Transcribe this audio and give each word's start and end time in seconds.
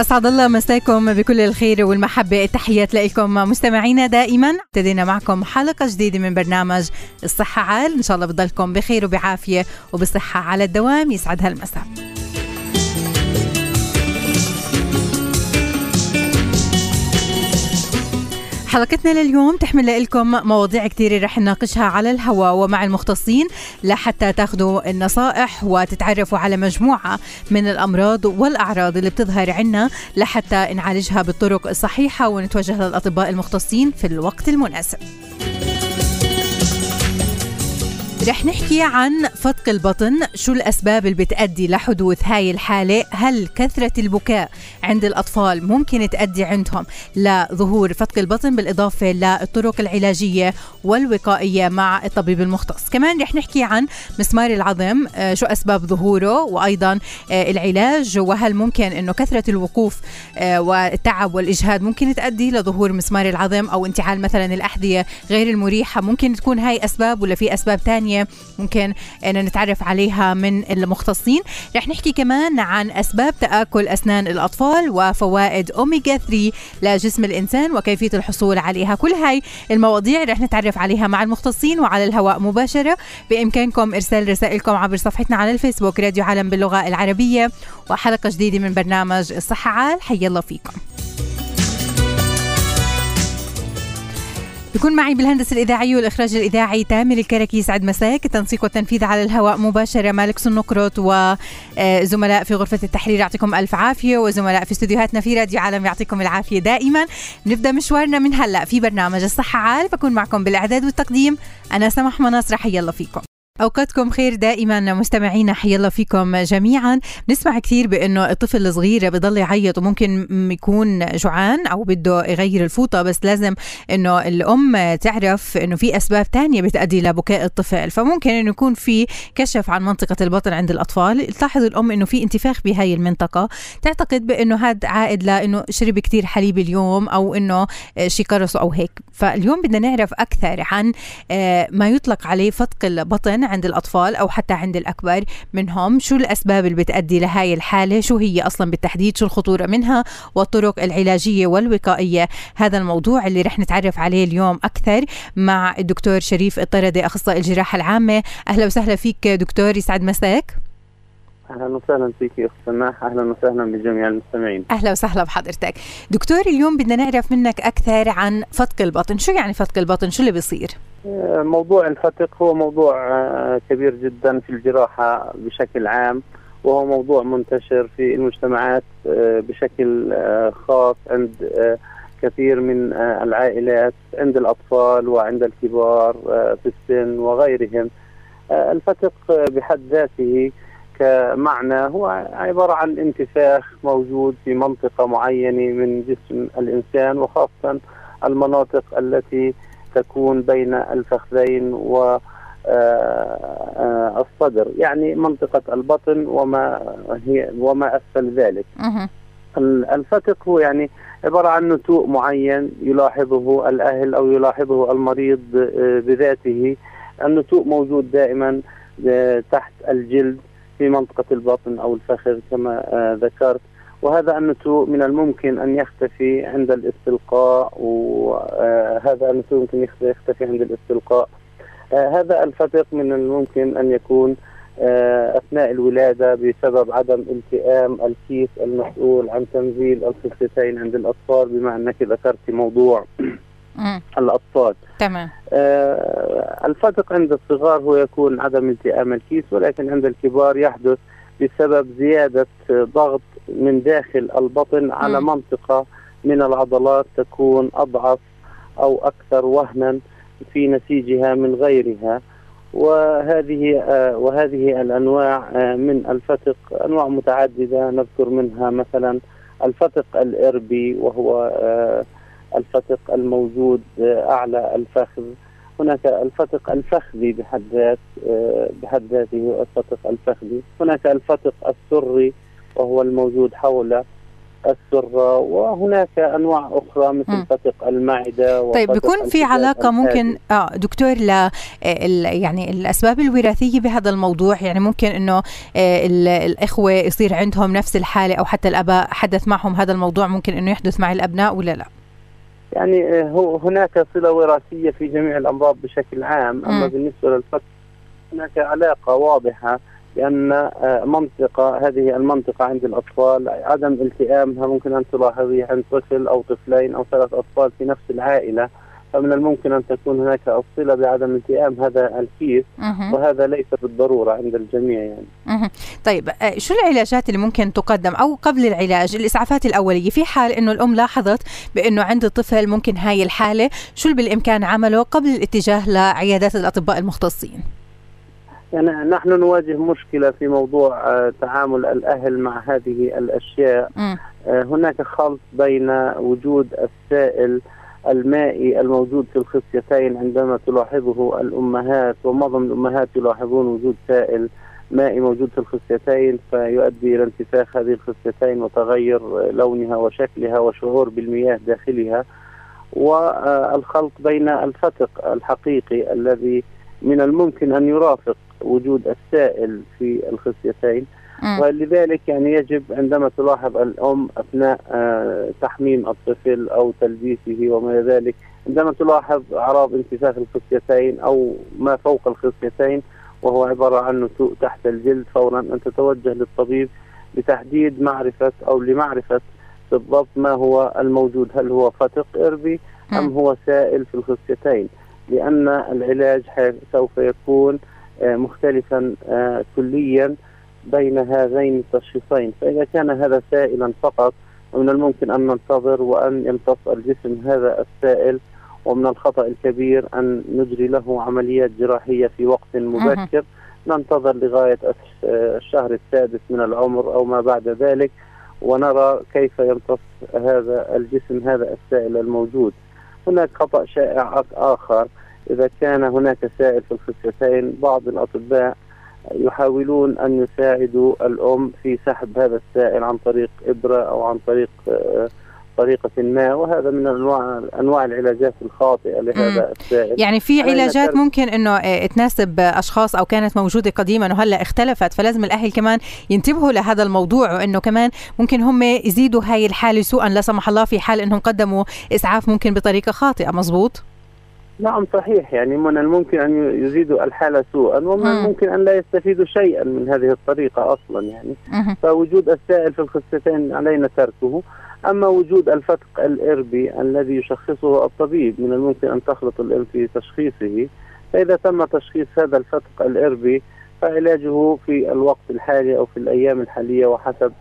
أسعد 0.00 0.26
الله 0.26 0.48
مساكم 0.48 1.14
بكل 1.14 1.40
الخير 1.40 1.84
والمحبة. 1.84 2.44
التحيات 2.44 2.94
لكم 2.94 3.34
مستمعينا 3.34 4.06
دائما. 4.06 4.50
ابتدينا 4.50 5.04
معكم 5.04 5.44
حلقة 5.44 5.86
جديدة 5.86 6.18
من 6.18 6.34
برنامج 6.34 6.88
الصحة 7.24 7.62
عال. 7.62 7.92
إن 7.92 8.02
شاء 8.02 8.14
الله 8.14 8.26
بضلكم 8.26 8.72
بخير 8.72 9.04
وبعافية 9.04 9.66
وبصحة 9.92 10.40
على 10.40 10.64
الدوام. 10.64 11.10
يسعد 11.10 11.42
هالمساء 11.42 11.82
حلقتنا 18.66 19.22
لليوم 19.22 19.56
تحمل 19.56 20.02
لكم 20.02 20.26
مواضيع 20.26 20.86
كثيرة 20.86 21.24
رح 21.24 21.38
نناقشها 21.38 21.84
على 21.84 22.10
الهواء 22.10 22.54
ومع 22.54 22.84
المختصين 22.84 23.48
لحتى 23.84 24.32
تاخذوا 24.32 24.90
النصائح 24.90 25.64
وتتعرفوا 25.64 26.38
على 26.38 26.56
مجموعة 26.56 27.18
من 27.50 27.68
الأمراض 27.68 28.24
والأعراض 28.24 28.96
اللي 28.96 29.10
بتظهر 29.10 29.50
عنا 29.50 29.90
لحتى 30.16 30.74
نعالجها 30.74 31.22
بالطرق 31.22 31.66
الصحيحة 31.66 32.28
ونتوجه 32.28 32.88
للأطباء 32.88 33.28
المختصين 33.28 33.90
في 33.90 34.06
الوقت 34.06 34.48
المناسب. 34.48 34.98
رح 38.28 38.44
نحكي 38.44 38.82
عن 38.82 39.28
فتق 39.34 39.68
البطن 39.68 40.18
شو 40.34 40.52
الأسباب 40.52 41.06
اللي 41.06 41.24
بتأدي 41.24 41.68
لحدوث 41.68 42.18
هاي 42.24 42.50
الحالة؟ 42.50 43.04
هل 43.10 43.48
كثرة 43.48 43.92
البكاء 43.98 44.50
عند 44.82 45.04
الأطفال 45.04 45.66
ممكن 45.66 46.10
تأدي 46.10 46.44
عندهم 46.44 46.86
لظهور 47.16 47.92
فتق 47.92 48.18
البطن 48.18 48.56
بالإضافة 48.56 49.12
للطرق 49.12 49.80
العلاجية 49.80 50.54
والوقائية 50.84 51.68
مع 51.68 52.04
الطبيب 52.04 52.40
المختص؟ 52.40 52.88
كمان 52.88 53.22
رح 53.22 53.34
نحكي 53.34 53.62
عن 53.62 53.86
مسمار 54.18 54.50
العظم 54.50 55.06
آه، 55.14 55.34
شو 55.34 55.46
أسباب 55.46 55.86
ظهوره 55.86 56.42
وأيضا 56.42 56.98
آه، 57.30 57.50
العلاج 57.50 58.18
وهل 58.18 58.54
ممكن 58.54 58.84
أنه 58.84 59.12
كثرة 59.12 59.50
الوقوف 59.50 59.96
آه، 60.38 60.60
والتعب 60.60 61.34
والإجهاد 61.34 61.82
ممكن 61.82 62.14
تؤدي 62.14 62.50
لظهور 62.50 62.92
مسمار 62.92 63.28
العظم 63.28 63.68
أو 63.68 63.86
انتعال 63.86 64.20
مثلا 64.20 64.54
الأحذية 64.54 65.06
غير 65.30 65.50
المريحة؟ 65.50 66.00
ممكن 66.00 66.32
تكون 66.32 66.58
هاي 66.58 66.84
أسباب 66.84 67.22
ولا 67.22 67.34
في 67.34 67.54
أسباب 67.54 67.80
تانية؟ 67.84 68.15
ممكن 68.58 68.94
أن 69.24 69.38
نتعرف 69.38 69.82
عليها 69.82 70.34
من 70.34 70.70
المختصين. 70.70 71.40
رح 71.76 71.88
نحكي 71.88 72.12
كمان 72.12 72.60
عن 72.60 72.90
أسباب 72.90 73.34
تآكل 73.40 73.88
أسنان 73.88 74.26
الأطفال 74.26 74.90
وفوائد 74.90 75.70
أوميجا 75.70 76.16
3 76.16 76.52
لجسم 76.82 77.24
الإنسان 77.24 77.76
وكيفية 77.76 78.10
الحصول 78.14 78.58
عليها. 78.58 78.94
كل 78.94 79.12
هاي 79.12 79.42
المواضيع 79.70 80.24
رح 80.24 80.40
نتعرف 80.40 80.78
عليها 80.78 81.06
مع 81.06 81.22
المختصين 81.22 81.80
وعلى 81.80 82.04
الهواء 82.04 82.40
مباشرة. 82.40 82.96
بإمكانكم 83.30 83.94
إرسال 83.94 84.28
رسائلكم 84.28 84.72
عبر 84.72 84.96
صفحتنا 84.96 85.36
على 85.36 85.50
الفيسبوك 85.50 86.00
راديو 86.00 86.24
عالم 86.24 86.50
باللغة 86.50 86.88
العربية. 86.88 87.50
وحلقة 87.90 88.30
جديدة 88.30 88.58
من 88.58 88.74
برنامج 88.74 89.32
الصحة 89.32 89.70
عال. 89.70 90.02
حي 90.02 90.26
الله 90.26 90.40
فيكم. 90.40 90.95
بكون 94.76 94.96
معي 94.96 95.14
بالهندسة 95.14 95.54
الإذاعية 95.54 95.96
والإخراج 95.96 96.36
الإذاعي 96.36 96.84
تامر 96.84 97.18
الكركي. 97.18 97.62
سعد 97.62 97.84
مساك. 97.84 98.24
التنسيق 98.24 98.62
والتنفيذ 98.64 99.04
على 99.04 99.22
الهواء 99.22 99.56
مباشرة 99.56 100.12
مالك 100.12 100.38
سنقرط 100.38 100.92
وزملاء 100.98 102.44
في 102.44 102.54
غرفة 102.54 102.78
التحرير 102.82 103.18
يعطيكم 103.18 103.54
ألف 103.54 103.74
عافية 103.74 104.18
وزملاء 104.18 104.64
في 104.64 104.72
استديوهاتنا 104.72 105.20
في 105.20 105.34
راديو 105.34 105.60
عالم 105.60 105.86
يعطيكم 105.86 106.20
العافية 106.20 106.58
دائما. 106.58 107.06
نبدأ 107.46 107.72
مشوارنا 107.72 108.18
من 108.18 108.34
هلأ 108.34 108.64
في 108.64 108.80
برنامج 108.80 109.22
الصحة 109.22 109.58
عال 109.58 109.88
بكون 109.88 110.12
معكم 110.12 110.44
بالإعداد 110.44 110.84
والتقديم 110.84 111.38
أنا 111.72 111.88
سمح 111.88 112.20
مناصر. 112.20 112.56
حي 112.56 112.78
الله 112.78 112.92
فيكم. 112.92 113.25
أوقاتكم 113.60 114.10
خير 114.10 114.34
دائما 114.34 114.94
مستمعينا 114.94 115.52
حي 115.52 115.76
الله 115.76 115.88
فيكم 115.88 116.36
جميعا. 116.36 117.00
نسمع 117.28 117.58
كثير 117.58 117.86
بأنه 117.86 118.30
الطفل 118.30 118.66
الصغير 118.66 119.10
بضل 119.10 119.36
يعيط 119.36 119.78
وممكن 119.78 120.26
يكون 120.52 121.06
جوعان 121.06 121.66
أو 121.66 121.82
بده 121.82 122.24
يغير 122.26 122.64
الفوطة 122.64 123.02
بس 123.02 123.18
لازم 123.22 123.54
إنه 123.90 124.28
الأم 124.28 124.94
تعرف 124.94 125.56
إنه 125.56 125.76
في 125.76 125.96
أسباب 125.96 126.30
تانية 126.30 126.62
بتؤدي 126.62 127.00
لبكاء 127.00 127.44
الطفل. 127.44 127.90
فممكن 127.90 128.30
إنه 128.30 128.50
يكون 128.50 128.74
في 128.74 129.06
كشف 129.34 129.70
عن 129.70 129.82
منطقة 129.82 130.16
البطن 130.20 130.52
عند 130.52 130.70
الأطفال. 130.70 131.26
تلاحظ 131.26 131.62
الأم 131.62 131.90
إنه 131.90 132.04
في 132.04 132.22
انتفاخ 132.22 132.60
بهاي 132.64 132.94
المنطقة. 132.94 133.48
تعتقد 133.82 134.26
بإنه 134.26 134.56
هذا 134.56 134.88
عائد 134.88 135.22
لإنه 135.22 135.64
شرب 135.70 135.98
كثير 135.98 136.26
حليب 136.26 136.58
اليوم 136.58 137.08
أو 137.08 137.34
إنه 137.34 137.66
شي 138.06 138.22
قرصه 138.22 138.60
أو 138.60 138.72
هيك. 138.72 138.90
فاليوم 139.12 139.62
بدنا 139.62 139.78
نعرف 139.78 140.14
أكثر 140.14 140.64
عن 140.70 140.92
آه، 141.30 141.68
ما 141.70 141.88
يطلق 141.88 142.26
عليه 142.26 142.50
فتق 142.50 142.84
البطن 142.84 143.45
عند 143.46 143.66
الأطفال 143.66 144.16
أو 144.16 144.28
حتى 144.28 144.54
عند 144.54 144.76
الأكبر 144.76 145.24
منهم. 145.52 145.98
شو 145.98 146.16
الأسباب 146.16 146.64
اللي 146.64 146.76
بتأدي 146.76 147.18
لهاي 147.18 147.54
الحالة؟ 147.54 148.00
شو 148.00 148.16
هي 148.16 148.42
أصلا 148.42 148.70
بالتحديد؟ 148.70 149.16
شو 149.16 149.24
الخطورة 149.24 149.66
منها؟ 149.66 150.04
والطرق 150.34 150.82
العلاجية 150.82 151.46
والوقائية. 151.46 152.28
هذا 152.56 152.78
الموضوع 152.78 153.26
اللي 153.26 153.42
رح 153.42 153.58
نتعرف 153.58 153.98
عليه 153.98 154.24
اليوم 154.24 154.58
أكثر 154.64 155.04
مع 155.36 155.74
الدكتور 155.78 156.20
شريف 156.20 156.58
الطردي 156.58 157.06
أخصائي 157.06 157.38
الجراحة 157.38 157.76
العامة. 157.76 158.22
أهلا 158.48 158.66
وسهلا 158.66 158.96
فيك 158.96 159.28
دكتور 159.28 159.76
يسعد 159.76 160.02
مساك. 160.02 160.56
أهلا 161.50 161.66
وسهلا 161.66 162.12
فيك 162.18 162.32
أخت 162.38 162.54
سماح. 162.66 163.02
أهلا 163.02 163.22
وسهلا 163.22 163.64
بجميع 163.64 164.08
المستمعين. 164.08 164.64
أهلا 164.70 164.92
وسهلا 164.92 165.24
بحضرتك. 165.24 165.74
دكتور 166.10 166.40
اليوم 166.40 166.76
بدنا 166.76 166.96
نعرف 166.96 167.32
منك 167.32 167.60
أكثر 167.60 168.08
عن 168.08 168.44
فتق 168.52 168.82
البطن 168.82 169.18
شو 169.18 169.32
يعني 169.32 169.54
فتق 169.54 169.78
البطن 169.78 170.10
شو 170.10 170.22
اللي 170.22 170.32
بيصير؟ 170.32 170.70
موضوع 171.42 171.86
الفتق 171.86 172.42
هو 172.42 172.54
موضوع 172.54 173.08
آه، 173.08 173.60
كبير 173.70 173.94
جدا 173.94 174.40
في 174.40 174.50
الجراحة 174.50 175.32
بشكل 175.34 175.86
عام 175.86 176.22
وهو 176.64 176.86
موضوع 176.86 177.22
منتشر 177.22 177.88
في 177.96 178.14
المجتمعات 178.14 178.82
آه، 179.06 179.40
بشكل 179.40 180.14
خاص 180.68 180.96
عند 181.10 181.34
كثير 182.22 182.60
من 182.60 182.92
العائلات 182.92 183.94
عند 184.18 184.36
الأطفال 184.36 185.08
وعند 185.08 185.42
الكبار 185.42 186.16
في 186.62 186.72
السن 186.72 187.18
وغيرهم. 187.18 187.90
الفتق 188.50 189.12
بحد 189.28 189.80
ذاته 189.90 190.52
كمعنى 190.98 191.74
هو 191.74 192.06
عبارة 192.32 192.72
عن 192.72 192.98
انتفاخ 192.98 193.74
موجود 193.84 194.34
في 194.44 194.54
منطقة 194.54 195.06
معينة 195.06 195.72
من 195.72 196.02
جسم 196.02 196.48
الإنسان 196.58 197.18
وخاصة 197.18 197.80
المناطق 198.24 198.98
التي 198.98 199.54
تكون 199.96 200.42
بين 200.42 200.74
الفخذين 200.74 201.72
و 201.72 202.18
آه، 202.68 202.70
آه، 203.76 204.24
الصدر 204.24 204.68
يعني 204.78 205.14
منطقة 205.14 205.74
البطن 205.74 206.26
وما 206.26 206.80
هي 207.26 207.50
وما 207.58 207.96
أسفل 207.96 208.34
ذلك. 208.34 208.64
الفتق 209.92 210.48
هو 210.48 210.58
يعني 210.58 210.90
عبارة 211.24 211.48
عن 211.48 211.72
نتوء 211.72 212.06
معين 212.06 212.70
يلاحظه 212.82 213.68
الأهل 213.68 214.14
أو 214.14 214.32
يلاحظه 214.32 214.92
المريض 214.92 215.40
آه، 215.56 216.00
بذاته. 216.00 216.76
النتوء 217.24 217.64
موجود 217.64 218.10
دائما 218.10 218.60
تحت 219.50 219.72
الجلد 219.88 220.38
في 220.78 220.88
منطقة 220.88 221.24
البطن 221.32 221.78
أو 221.78 221.94
الفخذ 221.94 222.38
كما 222.50 222.82
ذكرت. 223.22 223.60
وهذا 224.06 224.38
النتوء 224.38 224.86
من 224.88 225.02
الممكن 225.02 225.58
أن 225.58 225.76
يختفي 225.76 226.46
عند 226.46 226.70
الاستلقاء 226.70 227.72
وهذا 227.80 229.26
آه، 229.26 229.30
النتوء 229.30 229.60
ممكن 229.60 229.88
يختفي 230.02 230.44
عند 230.44 230.62
الاستلقاء. 230.62 231.28
آه، 231.92 232.20
هذا 232.20 232.44
الفتق 232.44 232.86
من 232.92 233.12
الممكن 233.12 233.76
أن 233.76 233.90
يكون 233.92 234.36
أثناء 235.36 235.70
الولادة 235.70 236.34
بسبب 236.34 236.92
عدم 236.92 237.24
التئام 237.30 237.98
الكيس 238.04 238.48
المسؤول 238.60 239.30
عن 239.30 239.46
تنزيل 239.54 240.04
الخصيتين 240.04 240.78
عند 240.78 240.94
الأطفال 240.94 241.48
بما 241.48 241.76
أنك 241.76 242.02
ذكرت 242.02 242.38
موضوع 242.48 243.04
الأطفال. 244.18 244.74
تمام. 244.98 245.28
آه 245.52 246.66
الفرق 246.66 247.12
عند 247.12 247.32
الصغار 247.32 247.80
هو 247.80 247.96
يكون 247.96 248.40
عدم 248.40 248.70
التئام 248.70 249.12
الكيس 249.12 249.44
ولكن 249.50 249.90
عند 249.90 250.04
الكبار 250.04 250.56
يحدث 250.56 250.98
بسبب 251.40 251.86
زيادة 251.98 252.46
ضغط 252.70 253.20
من 253.48 253.82
داخل 253.82 254.28
البطن 254.38 254.90
على 254.90 255.20
م. 255.20 255.26
منطقة 255.26 255.86
من 256.24 256.42
العضلات 256.42 257.06
تكون 257.16 257.70
أضعف 257.74 258.18
أو 258.78 258.98
أكثر 258.98 259.46
وهنا 259.46 259.98
في 260.52 260.68
نسيجها 260.68 261.34
من 261.34 261.54
غيرها 261.54 262.20
وهذه 262.74 263.80
آه 263.80 264.16
وهذه 264.18 264.80
الأنواع 264.80 265.48
آه 265.54 265.76
من 265.76 266.06
الفتق 266.08 266.56
أنواع 266.84 267.08
متعددة 267.08 267.90
نذكر 267.90 268.28
منها 268.28 268.70
مثلا 268.70 269.20
الفتق 269.64 270.16
الإربي 270.16 270.96
وهو 271.00 271.52
آه 271.62 272.04
الفتق 272.56 272.98
الموجود 273.12 273.80
أعلى 274.00 274.74
الفخذ 274.74 275.22
هناك 275.80 276.06
الفتق 276.06 276.70
الفخذي 276.70 277.32
بحد 277.32 277.62
ذات 277.72 277.98
آه، 278.28 278.70
بحد 278.82 279.02
ذاته 279.10 279.62
الفتق 279.62 279.98
الفخذي 280.06 280.62
هناك 280.80 281.06
الفتق 281.06 281.54
السري 281.68 282.32
وهو 282.76 283.02
الموجود 283.02 283.54
حول 283.54 284.02
السرة 284.66 285.38
وهناك 285.38 286.18
أنواع 286.18 286.70
أخرى 286.72 287.12
مثل 287.12 287.32
م. 287.32 287.44
فتق 287.44 287.86
المعدة 287.86 288.72
طيب 288.72 288.92
بيكون 288.92 289.28
في 289.28 289.44
علاقة 289.44 289.90
ممكن 289.90 290.38
آه 290.50 290.70
دكتور 290.76 291.12
ل 291.12 291.50
يعني 291.82 292.70
الأسباب 292.70 293.20
الوراثية 293.20 293.80
بهذا 293.80 294.10
الموضوع 294.10 294.62
يعني 294.62 294.80
ممكن 294.80 295.06
إنه 295.08 295.42
آه، 295.76 296.06
الإخوة 296.46 296.92
يصير 296.92 297.34
عندهم 297.34 297.72
نفس 297.72 297.96
الحالة 297.96 298.34
أو 298.34 298.44
حتى 298.44 298.68
الآباء 298.68 299.08
حدث 299.10 299.48
معهم 299.48 299.74
هذا 299.74 299.92
الموضوع 299.92 300.26
ممكن 300.26 300.52
إنه 300.52 300.70
يحدث 300.70 301.00
مع 301.00 301.12
الأبناء 301.12 301.54
ولا 301.54 301.74
لا؟ 301.74 301.86
يعني 302.72 303.20
آه، 303.20 303.60
هناك 303.64 304.06
صلة 304.14 304.32
وراثية 304.32 304.90
في 304.90 305.06
جميع 305.06 305.36
الأمراض 305.36 305.76
بشكل 305.82 306.22
عام 306.22 306.64
أما 306.64 306.86
م. 306.86 306.90
بالنسبة 306.90 307.30
للفتق 307.30 307.62
هناك 308.32 308.58
علاقة 308.58 309.14
واضحة 309.14 309.80
لأن 310.16 310.52
آه، 310.52 311.04
منطقة 311.04 311.88
هذه 311.88 312.16
المنطقة 312.16 312.64
عند 312.64 312.84
الأطفال 312.84 313.48
عدم 313.48 313.92
التئامها 313.92 314.66
ممكن 314.66 314.94
أن 314.94 315.04
تلاحظيه 315.12 315.66
عند 315.70 315.84
طفل 315.90 316.28
أو 316.28 316.44
طفلين 316.48 316.94
أو 316.94 317.04
ثلاث 317.10 317.34
أطفال 317.34 317.70
في 317.78 317.84
نفس 317.84 318.02
العائلة 318.10 318.68
فمن 319.16 319.32
الممكن 319.32 319.72
أن 319.72 319.82
تكون 319.86 320.20
هناك 320.20 320.40
الصلة 320.48 320.94
بعدم 320.94 321.34
التئام 321.34 321.76
هذا 321.80 322.20
الكيس 322.20 322.64
وهذا 323.12 323.46
ليس 323.46 323.66
بالضرورة 323.82 324.32
عند 324.32 324.54
الجميع 324.54 325.00
يعني. 325.00 325.70
طيب 326.04 326.28
آه، 326.42 326.58
شو 326.58 326.74
العلاجات 326.74 327.28
اللي 327.28 327.40
ممكن 327.40 327.72
تقدم؟ 327.72 328.14
أو 328.14 328.38
قبل 328.42 328.66
العلاج 328.66 329.16
الإسعافات 329.16 329.66
الأولية. 329.66 330.10
في 330.10 330.24
حال 330.24 330.52
أنه 330.52 330.72
الأم 330.72 330.94
لاحظت 330.94 331.42
بأنه 331.74 332.02
عند 332.02 332.24
الطفل 332.24 332.66
ممكن 332.66 332.96
هاي 332.96 333.22
الحالة 333.22 333.70
شو 333.94 334.08
اللي 334.08 334.22
بالإمكان 334.22 334.64
عمله 334.64 335.02
قبل 335.02 335.28
الاتجاه 335.28 335.88
لعيادات 335.88 336.56
الأطباء 336.56 336.98
المختصين؟ 336.98 337.60
يعني 338.72 338.90
نحن 338.90 339.28
نواجه 339.28 339.76
مشكلة 339.76 340.30
في 340.30 340.48
موضوع 340.48 341.00
آه، 341.00 341.32
تعامل 341.40 341.86
الأهل 341.86 342.38
مع 342.38 342.62
هذه 342.66 343.18
الأشياء. 343.18 343.90
م. 343.96 344.16
آه، 344.46 344.62
هناك 344.62 345.02
خلط 345.02 345.40
بين 345.52 345.90
وجود 346.18 346.68
السائل 346.72 347.60
المائي 348.08 348.80
الموجود 348.80 349.26
في 349.32 349.36
الخصيتين 349.38 350.16
عندما 350.16 350.58
تلاحظه 350.66 351.40
الأمهات 351.40 352.16
ومعظم 352.24 352.62
الأمهات 352.62 353.08
يلاحظون 353.16 353.66
وجود 353.66 353.94
سائل 354.08 354.48
مائي 354.90 355.20
موجود 355.20 355.48
في 355.48 355.58
الخصيتين 355.58 356.38
فيؤدي 356.50 357.16
إلى 357.16 357.22
انتفاخ 357.22 357.76
هذه 357.76 357.92
الخصيتين 357.92 358.62
وتغير 358.62 359.50
لونها 359.52 359.96
وشكلها 359.96 360.58
وشعور 360.58 361.08
بالمياه 361.08 361.60
داخلها. 361.66 362.24
والخلط 362.92 364.12
بين 364.18 364.48
الفتق 364.48 365.28
الحقيقي 365.32 366.12
الذي 366.12 366.64
من 367.02 367.20
الممكن 367.20 367.72
أن 367.72 367.88
يرافق 367.88 368.36
وجود 368.60 369.08
السائل 369.08 369.80
في 369.98 370.22
الخصيتين 370.32 371.06
ولذلك 371.60 372.20
يعني 372.28 372.52
يجب 372.52 372.82
عندما 372.90 373.30
تلاحظ 373.36 373.76
الأم 373.76 374.28
أثناء 374.36 374.80
آه، 374.90 375.50
تحميم 375.60 376.08
الطفل 376.08 376.68
أو 376.68 376.92
تلبيسه 377.00 377.70
وما 377.70 377.92
إلى 377.92 378.12
ذلك 378.12 378.34
عندما 378.66 378.92
تلاحظ 378.92 379.42
أعراض 379.54 379.94
انتفاخ 379.94 380.34
الخصيتين 380.38 381.20
أو 381.20 381.54
ما 381.78 381.96
فوق 381.96 382.28
الخصيتين 382.28 383.02
وهو 383.42 383.64
عبارة 383.64 384.00
عن 384.00 384.24
نتوء 384.24 384.54
تحت 384.60 384.86
الجلد 384.86 385.24
فورا 385.34 385.60
أن 385.60 385.80
تتوجه 385.84 386.32
للطبيب 386.32 386.88
لتحديد 387.34 388.02
معرفة 388.02 388.52
أو 388.68 388.80
لمعرفة 388.80 389.40
بالضبط 389.92 390.28
ما 390.36 390.50
هو 390.50 390.94
الموجود 390.98 391.50
هل 391.54 391.70
هو 391.70 391.90
فتق 391.90 392.26
إربي 392.36 392.80
أم 393.12 393.32
هو 393.32 393.56
سائل 393.66 394.04
في 394.04 394.14
الخصيتين 394.14 394.88
لأن 395.28 395.68
العلاج 395.68 396.42
سوف 396.92 397.10
يكون 397.18 397.78
آه، 398.22 398.36
مختلفا 398.36 399.14
آه، 399.28 399.64
كليا 399.76 400.34
بين 400.92 401.18
هذين 401.18 401.78
التشخيصين 401.78 402.52
فإذا 402.60 402.86
كان 402.92 403.10
هذا 403.10 403.42
سائلا 403.50 403.92
فقط 404.02 404.34
من 404.74 404.88
الممكن 404.88 405.30
أن 405.30 405.46
ننتظر 405.46 406.02
وأن 406.02 406.46
يمتص 406.46 406.88
الجسم 406.88 407.40
هذا 407.44 407.84
السائل 407.84 408.40
ومن 408.84 409.06
الخطأ 409.06 409.46
الكبير 409.46 410.06
أن 410.14 410.44
نجري 410.54 410.88
له 410.88 411.22
عمليات 411.22 411.70
جراحية 411.78 412.26
في 412.36 412.46
وقت 412.46 412.76
مبكر. 412.76 413.44
ننتظر 413.86 414.36
لغاية 414.36 414.78
الشهر 415.24 415.92
السادس 415.92 416.40
من 416.50 416.60
العمر 416.60 417.14
أو 417.14 417.24
ما 417.24 417.40
بعد 417.40 417.68
ذلك 417.68 418.10
ونرى 418.62 419.20
كيف 419.32 419.58
يمتص 419.58 419.98
هذا 420.34 420.96
الجسم 420.96 421.48
هذا 421.48 421.74
السائل 421.74 422.16
الموجود. 422.16 422.72
هناك 423.26 423.50
خطأ 423.54 423.84
شائع 423.84 424.42
آخر 424.54 425.08
إذا 425.50 425.70
كان 425.80 426.04
هناك 426.04 426.50
سائل 426.58 426.82
في 426.82 426.92
الخصيتين 426.92 427.78
بعض 427.82 428.08
الأطباء 428.08 428.76
يحاولون 429.34 430.18
أن 430.18 430.42
يساعدوا 430.44 431.26
الأم 431.26 431.72
في 431.82 431.98
سحب 432.06 432.38
هذا 432.38 432.60
السائل 432.68 433.04
عن 433.04 433.16
طريق 433.16 433.50
إبرة 433.66 434.02
أو 434.02 434.22
عن 434.22 434.38
طريق 434.46 434.70
آه، 434.88 435.28
طريقة 435.76 436.10
ما. 436.18 436.54
وهذا 436.54 436.90
من 436.90 437.06
أنواع 437.06 437.60
أنواع 437.80 438.04
العلاجات 438.04 438.54
الخاطئة 438.62 439.20
لهذا 439.20 439.72
السائل. 439.80 440.20
يعني 440.20 440.40
في 440.40 440.62
علاجات 440.62 441.14
ممكن 441.14 441.48
أنه 441.48 441.76
آه، 441.76 442.06
تناسب 442.06 442.60
أشخاص 442.60 443.14
أو 443.16 443.24
كانت 443.24 443.56
موجودة 443.56 443.90
قديما 443.90 444.32
وهلأ 444.32 444.62
اختلفت 444.62 445.12
فلازم 445.12 445.44
الأهل 445.44 445.72
كمان 445.72 445.98
ينتبهوا 446.30 446.72
لهذا 446.72 447.02
الموضوع 447.02 447.54
وأنه 447.54 447.78
كمان 447.78 448.10
ممكن 448.38 448.60
هم 448.60 448.82
يزيدوا 448.82 449.42
هاي 449.44 449.66
الحالة 449.66 450.02
سوءا 450.02 450.28
لا 450.28 450.40
سمح 450.40 450.68
الله 450.68 450.84
في 450.84 451.00
حال 451.00 451.20
أنهم 451.20 451.38
قدموا 451.40 451.84
إسعاف 452.12 452.48
ممكن 452.48 452.74
بطريقة 452.74 453.12
خاطئة. 453.12 453.50
مزبوط؟ 453.50 454.02
نعم 454.78 455.06
صحيح. 455.12 455.54
يعني 455.54 455.76
من 455.76 455.98
الممكن 455.98 456.40
أن 456.40 456.84
يزيدوا 456.84 457.24
الحالة 457.24 457.64
سوءا 457.72 457.98
ومن 457.98 458.26
الممكن 458.26 458.68
أن 458.68 458.84
لا 458.84 458.96
يستفيدوا 458.96 459.44
شيئا 459.44 459.84
من 459.84 460.08
هذه 460.08 460.30
الطريقة 460.30 460.92
أصلا 460.92 461.26
يعني. 461.26 461.54
فوجود 462.02 462.48
السائل 462.48 462.92
في 462.92 462.98
الخصيتين 462.98 463.72
علينا 463.72 464.08
تركه. 464.16 464.62
أما 465.06 465.26
وجود 465.26 465.68
الفتق 465.68 466.20
الإربي 466.20 467.00
الذي 467.00 467.36
يشخصه 467.36 468.04
الطبيب 468.04 468.54
من 468.58 468.72
الممكن 468.72 469.08
أن 469.08 469.24
تخلط 469.24 469.60
الإم 469.60 469.86
في 469.92 470.08
تشخيصه. 470.14 470.88
فإذا 471.32 471.56
تم 471.56 471.84
تشخيص 471.84 472.26
هذا 472.38 472.56
الفتق 472.56 473.02
الإربي 473.02 473.62
فعلاجه 474.02 474.76
في 474.86 475.12
الوقت 475.12 475.50
الحالي 475.50 475.96
أو 475.96 476.06
في 476.06 476.16
الأيام 476.16 476.60
الحالية 476.60 477.06
وحسب 477.06 477.52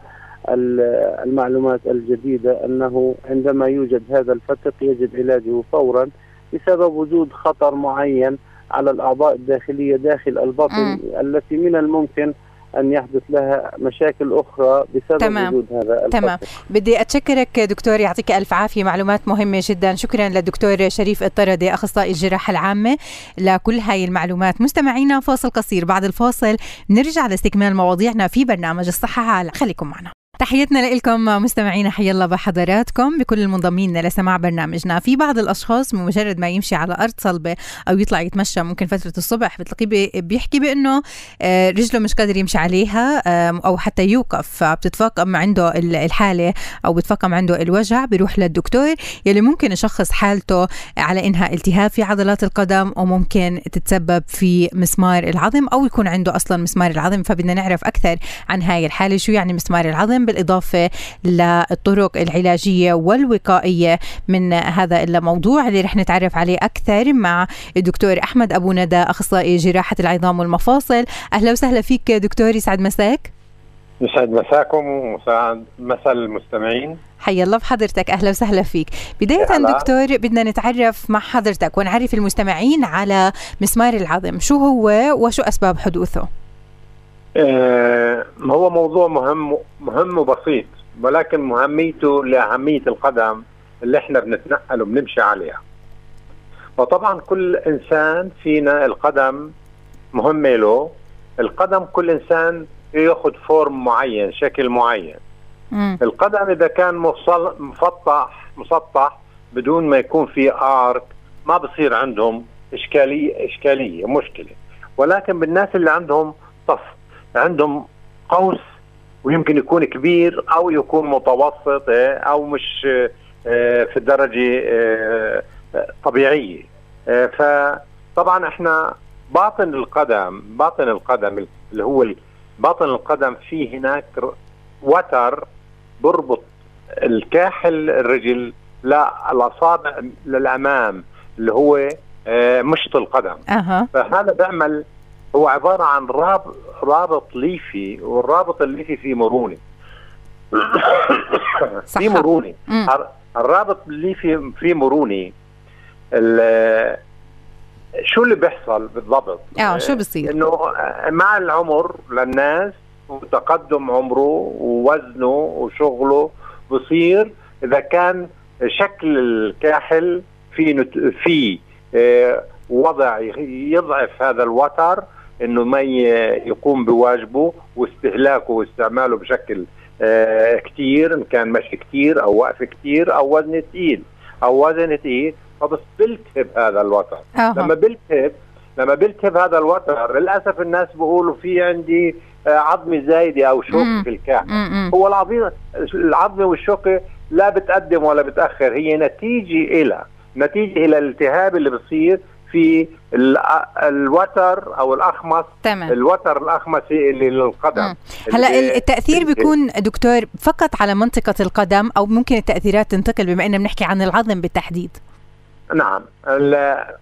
المعلومات 0.49 1.79
الجديدة 1.87 2.65
أنه 2.65 3.15
عندما 3.29 3.67
يوجد 3.67 4.01
هذا 4.09 4.33
الفتق 4.33 4.73
يجب 4.81 5.09
علاجه 5.15 5.61
فورا. 5.71 6.09
بسبب 6.55 6.93
وجود 6.93 7.33
خطر 7.33 7.75
معين 7.75 8.37
على 8.71 8.91
الأعضاء 8.91 9.35
الداخلية 9.35 9.95
داخل 9.95 10.37
البطن. 10.37 10.99
التي 11.21 11.57
من 11.57 11.75
الممكن 11.75 12.33
أن 12.77 12.91
يحدث 12.91 13.21
لها 13.29 13.71
مشاكل 13.77 14.33
أخرى 14.33 14.83
بسبب 14.95 15.17
تمام. 15.17 15.53
وجود 15.53 15.65
هذا 15.71 16.07
تمام. 16.11 16.39
بدي 16.69 17.01
أتشكرك 17.01 17.59
دكتور 17.59 17.99
يعطيك 17.99 18.31
ألف 18.31 18.53
عافية. 18.53 18.83
معلومات 18.83 19.27
مهمة 19.27 19.63
جدا. 19.69 19.95
شكرا 19.95 20.29
للدكتور 20.29 20.89
شريف 20.89 21.23
الطردي 21.23 21.73
أخصائي 21.73 22.11
الجراحة 22.11 22.51
العامة. 22.51 22.97
لكل 23.37 23.79
هاي 23.79 24.05
المعلومات 24.05 24.61
مستمعينا 24.61 25.19
فاصل 25.19 25.49
قصير. 25.49 25.85
بعد 25.85 26.03
الفاصل 26.03 26.57
نرجع 26.89 27.27
لاستكمال 27.27 27.75
مواضيعنا 27.75 28.27
في 28.27 28.45
برنامج 28.45 28.87
الصحة. 28.87 29.21
عالم 29.21 29.51
خليكم 29.51 29.87
معنا. 29.87 30.11
تحياتنا 30.39 30.95
لكم 30.95 31.25
مستمعينا 31.25 31.89
حيا 31.89 32.11
الله 32.11 32.25
بحضراتكم. 32.25 33.17
بكل 33.17 33.39
المنضمين 33.39 34.01
لسماع 34.01 34.37
برنامجنا. 34.37 34.99
في 34.99 35.15
بعض 35.15 35.39
الأشخاص 35.39 35.95
بمجرد 35.95 36.39
ما 36.39 36.49
يمشي 36.49 36.75
على 36.75 36.97
أرض 36.99 37.13
صلبة 37.17 37.55
أو 37.89 37.99
يطلع 37.99 38.21
يتمشى 38.21 38.63
ممكن 38.63 38.85
فترة 38.85 39.13
الصبح 39.17 39.57
بتلاقيه 39.59 40.21
بيحكي 40.21 40.59
بأنه 40.59 41.01
آه، 41.41 41.69
رجله 41.69 41.99
مش 41.99 42.13
قادر 42.13 42.37
يمشي 42.37 42.57
عليها 42.57 43.21
أو 43.49 43.77
حتى 43.77 44.05
يوقف. 44.05 44.47
فبتتفاقم 44.47 45.35
عنده 45.35 45.71
الحالة 45.75 46.53
أو 46.85 46.93
بتفاقم 46.93 47.33
عنده 47.33 47.61
الوجع 47.61 48.05
بيروح 48.05 48.39
للدكتور 48.39 48.95
يلي 49.25 49.41
ممكن 49.41 49.71
يشخص 49.71 50.11
حالته 50.11 50.67
على 50.97 51.27
انها 51.27 51.53
التهاب 51.53 51.91
في 51.91 52.03
عضلات 52.03 52.43
القدم 52.43 52.91
وممكن 52.95 53.61
تتسبب 53.71 54.23
في 54.27 54.69
مسمار 54.73 55.23
العظم 55.23 55.67
أو 55.67 55.85
يكون 55.85 56.07
عنده 56.07 56.35
أصلا 56.35 56.63
مسمار 56.63 56.91
العظم. 56.91 57.23
فبدنا 57.23 57.53
نعرف 57.53 57.83
أكثر 57.83 58.17
عن 58.49 58.61
هاي 58.61 58.85
الحالة. 58.85 59.17
شو 59.17 59.31
يعني 59.31 59.53
مسمار 59.53 59.89
العظم؟ 59.89 60.24
بالإضافة 60.25 60.89
للطرق 61.23 62.17
العلاجية 62.17 62.93
والوقائية 62.93 63.99
من 64.27 64.53
هذا 64.53 65.03
الموضوع 65.03 65.67
اللي 65.67 65.81
رح 65.81 65.95
نتعرف 65.95 66.37
عليه 66.37 66.57
أكثر 66.61 67.13
مع 67.13 67.47
الدكتور 67.77 68.19
أحمد 68.23 68.53
أبو 68.53 68.73
ندى 68.73 68.97
أخصائي 68.97 69.57
جراحة 69.57 69.95
العظام 69.99 70.39
والمفاصل. 70.39 71.05
أهلا 71.33 71.51
وسهلا 71.51 71.81
فيك 71.81 72.11
دكتور 72.11 72.55
يسعد 72.55 72.79
مساك. 72.79 73.31
يسعد 74.01 74.29
مساكم 74.29 74.85
ومساء 74.85 75.63
مساء 75.79 76.11
المستمعين. 76.11 76.97
حيا 77.19 77.43
الله 77.43 77.57
بحضرتك 77.57 78.09
أهلا 78.09 78.29
وسهلا 78.29 78.63
فيك. 78.63 78.87
بداية 79.21 79.57
دكتور 79.57 80.17
بدنا 80.17 80.43
نتعرف 80.43 81.09
مع 81.09 81.19
حضرتك 81.19 81.77
ونعرف 81.77 82.13
المستمعين 82.13 82.83
على 82.83 83.31
مسمار 83.61 83.93
العظم. 83.93 84.39
شو 84.39 84.55
هو 84.55 84.89
وشو 85.25 85.41
أسباب 85.43 85.79
حدوثه؟ 85.79 86.27
هو 88.41 88.69
موضوع 88.69 89.07
مهم 89.07 89.57
مهم 89.81 90.17
وبسيط 90.17 90.65
ولكن 91.01 91.39
مهميته 91.41 92.25
لأهمية 92.25 92.81
القدم 92.87 93.43
اللي 93.83 93.97
إحنا 93.97 94.19
بنتنقل 94.19 94.81
وبنمشي 94.81 95.21
عليها. 95.21 95.61
وطبعا 96.77 97.19
كل 97.19 97.55
إنسان 97.55 98.29
فينا 98.43 98.85
القدم 98.85 99.51
مهمة 100.13 100.55
له. 100.55 100.89
القدم 101.39 101.85
كل 101.85 102.09
إنسان 102.09 102.65
يأخذ 102.93 103.33
فورم 103.33 103.83
معين 103.85 104.33
شكل 104.33 104.69
معين. 104.69 105.15
مم. 105.71 105.97
القدم 106.01 106.49
إذا 106.49 106.67
كان 106.67 106.95
مفصل 106.95 107.55
مفطح 107.59 108.47
مسطح 108.57 109.19
بدون 109.53 109.87
ما 109.89 109.97
يكون 109.97 110.25
في 110.25 110.53
ارك 110.53 111.03
ما 111.45 111.57
بصير 111.57 111.93
عندهم 111.93 112.45
اشكاليه 112.73 113.45
إشكالية 113.49 114.05
مشكلة. 114.07 114.51
ولكن 114.97 115.39
بالناس 115.39 115.69
اللي 115.75 115.91
عندهم 115.91 116.33
طف 116.67 116.79
عندهم 117.35 117.85
قوس 118.29 118.59
ويمكن 119.23 119.57
يكون 119.57 119.83
كبير 119.83 120.43
أو 120.55 120.69
يكون 120.69 121.09
متوسط 121.09 121.89
إيه، 121.89 122.13
أو 122.13 122.45
مش 122.45 122.87
آه، 123.47 123.83
في 123.83 123.97
الدرجة 123.97 124.63
آه، 124.65 125.43
طبيعية 126.03 126.63
آه، 127.07 127.27
فطبعا 127.27 128.47
إحنا 128.47 128.93
باطن 129.31 129.73
القدم 129.73 130.41
باطن 130.45 130.89
القدم 130.89 131.45
اللي 131.71 131.83
هو 131.83 132.05
باطن 132.59 132.85
القدم 132.85 133.35
في 133.49 133.77
هناك 133.77 134.05
وتر 134.81 135.47
بربط 136.01 136.43
الكاحل 137.03 137.89
الرجل 137.89 138.53
للأصابع 138.83 140.01
للأمام 140.25 141.03
اللي 141.39 141.53
هو 141.53 141.89
مشط 142.63 142.95
القدم 142.95 143.35
أه. 143.49 143.87
فهذا 143.93 144.33
بيعمل 144.33 144.83
هو 145.35 145.47
عبارة 145.47 145.83
عن 145.83 146.05
رابط 146.05 146.55
رابط 146.83 147.35
ليفي 147.35 148.01
والرابط 148.01 148.61
الليفي 148.61 148.97
فيه 148.97 149.13
مرونة. 149.13 149.57
في 151.99 152.09
مرونة. 152.09 152.53
الرابط 153.37 153.87
الليفي 153.87 154.51
فيه 154.59 154.73
مرونة. 154.73 155.31
شو 158.03 158.23
اللي 158.23 158.35
بيحصل 158.35 158.87
بالضبط؟ 158.87 159.39
آه 159.59 159.77
شو 159.77 159.95
بصير؟ 159.95 160.31
إنه 160.31 160.59
مع 161.09 161.37
العمر 161.37 161.95
للناس 162.11 162.73
وتقدم 163.09 163.91
عمره 163.91 164.53
ووزنه 164.59 165.27
وشغله 165.27 166.29
بصير 166.71 167.31
إذا 167.63 167.79
كان 167.79 168.29
شكل 168.67 169.17
الكاحل 169.17 170.21
في 170.55 170.85
في 171.23 171.59
آه، 171.95 172.43
وضع 172.69 173.19
يضعف 173.39 174.21
هذا 174.21 174.43
الوتر 174.43 175.03
إنه 175.41 175.63
ما 175.63 175.81
يقوم 175.81 176.85
بواجبه 176.85 177.53
واستهلاكه 177.75 178.51
واستعماله 178.51 179.17
بشكل 179.17 179.65
آه 180.01 180.55
كثير 180.59 181.13
إن 181.13 181.23
كان 181.23 181.49
مشي 181.49 181.77
كثير 181.77 182.23
أو 182.23 182.35
وقف 182.35 182.63
كثير 182.63 183.15
أو 183.15 183.37
وزن 183.37 183.63
ثقيل 183.71 184.01
أو 184.43 184.67
وزن 184.69 184.97
ثقيل 184.97 185.33
فبس 185.61 185.79
بلتهب 185.99 186.47
هذا 186.57 186.81
الوتر. 186.81 187.17
لما 187.57 187.73
بلتهب 187.73 188.31
لما 188.77 188.95
بلتهب 188.95 189.37
هذا 189.37 189.57
الوتر 189.57 190.19
للأسف 190.19 190.61
الناس 190.61 190.87
بيقولوا 190.93 191.35
في 191.41 191.61
عندي 191.61 192.15
آه 192.47 192.49
عظمه 192.57 193.03
زايدة 193.07 193.45
أو 193.49 193.61
شوكه 193.61 194.03
في 194.03 194.09
الكعب 194.09 194.45
هو 194.93 195.07
العظيم 195.07 195.49
العظمه 195.93 196.45
والشوكة 196.45 197.01
لا 197.31 197.49
بتقدم 197.49 198.03
ولا 198.03 198.21
بتأخر 198.21 198.73
هي 198.73 198.97
نتيجة 198.97 199.81
إلى 199.81 200.05
نتيجة 200.37 200.85
إلى 200.85 200.97
الالتهاب 200.97 201.55
اللي 201.55 201.69
بصير 201.69 202.19
في 202.55 202.87
الوتر 203.83 204.79
أو 204.79 204.93
الاخمص 204.93 205.45
تمام. 205.63 205.91
الوتر 205.91 206.43
الاخمصي 206.43 207.09
اللي 207.09 207.29
للقدم. 207.29 207.95
هلا 208.33 208.75
التأثير 208.77 209.25
بيكون 209.25 209.67
دكتور 209.67 210.21
فقط 210.39 210.69
على 210.81 210.95
منطقة 210.95 211.35
القدم 211.39 211.89
أو 211.97 212.05
ممكن 212.05 212.35
التأثيرات 212.35 212.91
تنتقل 212.91 213.25
بما 213.25 213.45
إننا 213.45 213.57
بنحكي 213.57 213.83
عن 213.83 214.01
العظم 214.01 214.41
بالتحديد؟ 214.41 214.89
نعم. 215.73 216.01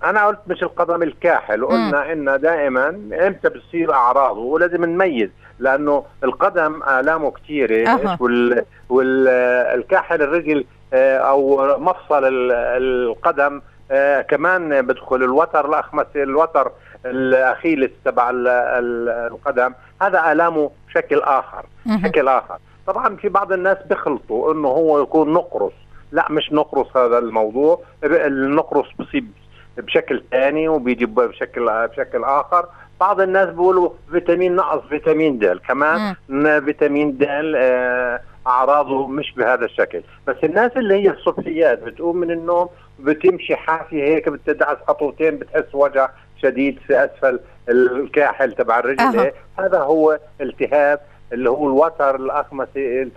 أنا 0.03 0.25
قلت 0.25 0.39
مش 0.47 0.63
القدم 0.63 1.03
الكاحل. 1.03 1.63
وقلنا 1.63 2.11
إن 2.11 2.39
دائما 2.41 2.89
إمتى 3.27 3.49
بتصير 3.49 3.93
أعراضه 3.93 4.39
ولازم 4.39 4.85
نميز 4.85 5.29
لأنه 5.59 6.03
القدم 6.23 6.83
آلامه 6.83 7.31
كثيره 7.31 7.89
أه. 7.89 8.17
وال 8.19 8.65
والكاحل 8.89 10.21
الرجل 10.21 10.65
أو 10.93 11.57
مفصل 11.79 12.23
القدم 12.23 13.61
آه 13.91 14.21
كمان 14.21 14.81
بدخل 14.81 15.15
الوتر 15.15 15.65
الاخمسي 15.69 16.23
الوتر 16.23 16.71
الأخيلس 17.05 17.91
تبع 18.05 18.31
القدم. 18.33 19.73
هذا 20.01 20.31
آلامه 20.31 20.71
بشكل 20.87 21.19
آخر 21.19 21.65
بشكل 21.85 22.27
آخر. 22.27 22.57
طبعا 22.87 23.15
في 23.15 23.29
بعض 23.29 23.51
الناس 23.51 23.77
بيخلطوا 23.89 24.53
إنه 24.53 24.67
هو 24.67 25.01
يكون 25.01 25.33
نقرص 25.33 25.73
لا 26.11 26.31
مش 26.31 26.53
نقرص 26.53 26.97
هذا 26.97 27.17
الموضوع. 27.17 27.81
النقرص 28.03 28.87
بصيب 28.99 29.31
بشكل 29.77 30.23
ثاني 30.31 30.67
وبيجي 30.67 31.05
بشكل 31.05 31.87
بشكل 31.87 32.23
آخر. 32.23 32.65
بعض 32.99 33.21
الناس 33.21 33.49
بيقولوا 33.49 33.89
فيتامين 34.11 34.55
نقص 34.55 34.81
فيتامين 34.89 35.39
د 35.39 35.59
كمان 35.67 36.15
فيتامين 36.65 37.17
د 37.17 37.25
آه 37.55 38.21
أعراضه 38.47 39.07
مش 39.07 39.33
بهذا 39.33 39.65
الشكل. 39.65 40.03
بس 40.27 40.35
الناس 40.43 40.71
اللي 40.77 40.93
هي 40.93 41.09
الصبحيات 41.09 41.83
بتقوم 41.83 42.17
من 42.17 42.31
النوم 42.31 42.69
بتمشي 42.99 43.55
حافية 43.55 44.03
هيك 44.03 44.29
بتدعس 44.29 44.77
خطوتين 44.87 45.37
بتحس 45.37 45.75
وجع 45.75 46.09
شديد 46.41 46.79
في 46.87 47.05
أسفل 47.05 47.39
الكاحل 47.69 48.51
تبع 48.51 48.79
الرجل 48.79 49.19
أه. 49.19 49.33
هذا 49.59 49.79
هو 49.79 50.19
التهاب 50.41 50.99
اللي 51.33 51.49
هو 51.49 51.67
الوتر 51.67 52.15
الأخمسي 52.15 53.11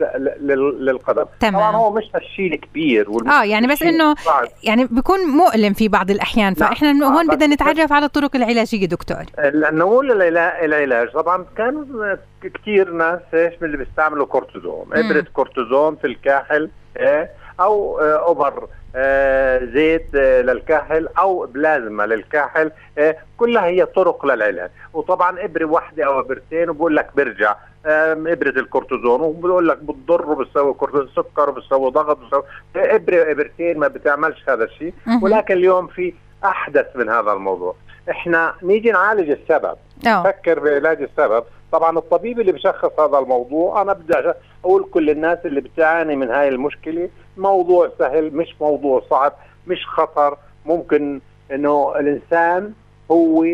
للقدم 0.79 1.25
تمام. 1.41 1.55
طبعا 1.55 1.77
هو 1.77 1.93
مش 1.93 2.05
هالشيء 2.15 2.55
كبير 2.55 3.07
آه 3.29 3.45
يعني 3.45 3.67
بس 3.67 3.83
إنه 3.83 4.15
يعني 4.63 4.85
بيكون 4.85 5.19
مؤلم 5.19 5.73
في 5.73 5.89
بعض 5.89 6.11
الأحيان 6.11 6.55
نعم. 6.59 6.71
فإحنا 6.71 6.93
نعم. 6.93 7.13
هون 7.13 7.27
بدنا 7.27 7.55
نتعرف 7.55 7.93
على 7.93 8.07
الطرق 8.07 8.37
العلاجية 8.37 8.87
دكتور 8.87 9.25
نقول 9.55 10.23
العلاج 10.23 11.11
طبعا 11.11 11.47
كانوا 11.57 12.17
كثير 12.43 12.91
ناس 12.91 13.21
إيش 13.35 13.55
اللي 13.63 13.77
بيستعملوا 13.77 14.27
كورتيزون 14.27 14.87
إبرة 14.93 15.27
كورتيزون 15.33 15.97
في 15.97 16.07
الكاحل 16.07 16.71
إيه 16.97 17.31
أو 17.61 18.01
آه، 18.01 18.31
ابر 18.31 18.69
آه، 18.97 19.65
زيت 19.65 20.15
آه، 20.15 20.43
للكاحل 20.43 21.09
أو 21.19 21.47
بلازما 21.47 22.07
للكاحل 22.07 22.71
كلها 23.37 23.67
هي 23.67 23.87
طرق 23.87 24.27
للعلاج 24.27 24.71
وطبعا 24.95 25.45
ابره 25.45 25.65
واحدة 25.65 26.07
أو 26.07 26.21
إبرتين 26.21 26.71
وبقول 26.71 26.97
لك 26.97 27.11
برجع 27.17 27.57
إبرة 27.87 28.61
الكورتيزون 28.61 29.21
وبقول 29.21 29.69
لك 29.69 29.79
بتضر 29.79 30.31
وبتسوي 30.31 30.75
سكر 31.17 31.51
وبتسوي 31.51 31.91
ضغط 31.91 32.19
وبتسوي. 32.19 32.43
إبرة 32.77 33.31
ابرتين 33.31 33.79
ما 33.79 33.89
بتعملش 33.89 34.49
هذا 34.49 34.65
الشيء. 34.65 34.95
ولكن 35.23 35.55
اليوم 35.55 35.87
في 35.87 36.15
أحدث 36.45 36.87
من 36.97 37.09
هذا 37.09 37.33
الموضوع. 37.33 37.75
إحنا 38.11 38.55
نيجي 38.63 38.91
نعالج 38.91 39.31
السبب. 39.31 39.77
نفكر 40.07 40.59
بعلاج 40.59 41.03
السبب. 41.03 41.45
طبعا 41.73 41.99
الطبيب 41.99 42.41
اللي 42.41 42.53
بشخص 42.53 43.01
هذا 43.01 43.19
الموضوع 43.19 43.83
أنا 43.83 43.93
بدي 43.93 44.15
أقول 44.65 44.89
كل 44.91 45.11
الناس 45.11 45.39
اللي 45.45 45.61
بتعاني 45.61 46.17
من 46.17 46.31
هاي 46.31 46.49
المشكلة 46.49 47.09
موضوع 47.37 47.91
سهل 47.99 48.37
مش 48.37 48.55
موضوع 48.61 49.03
صعب 49.11 49.33
مش 49.67 49.87
خطر 49.87 50.37
ممكن 50.67 51.21
إنه 51.53 51.99
الإنسان 51.99 52.73
هو 53.11 53.47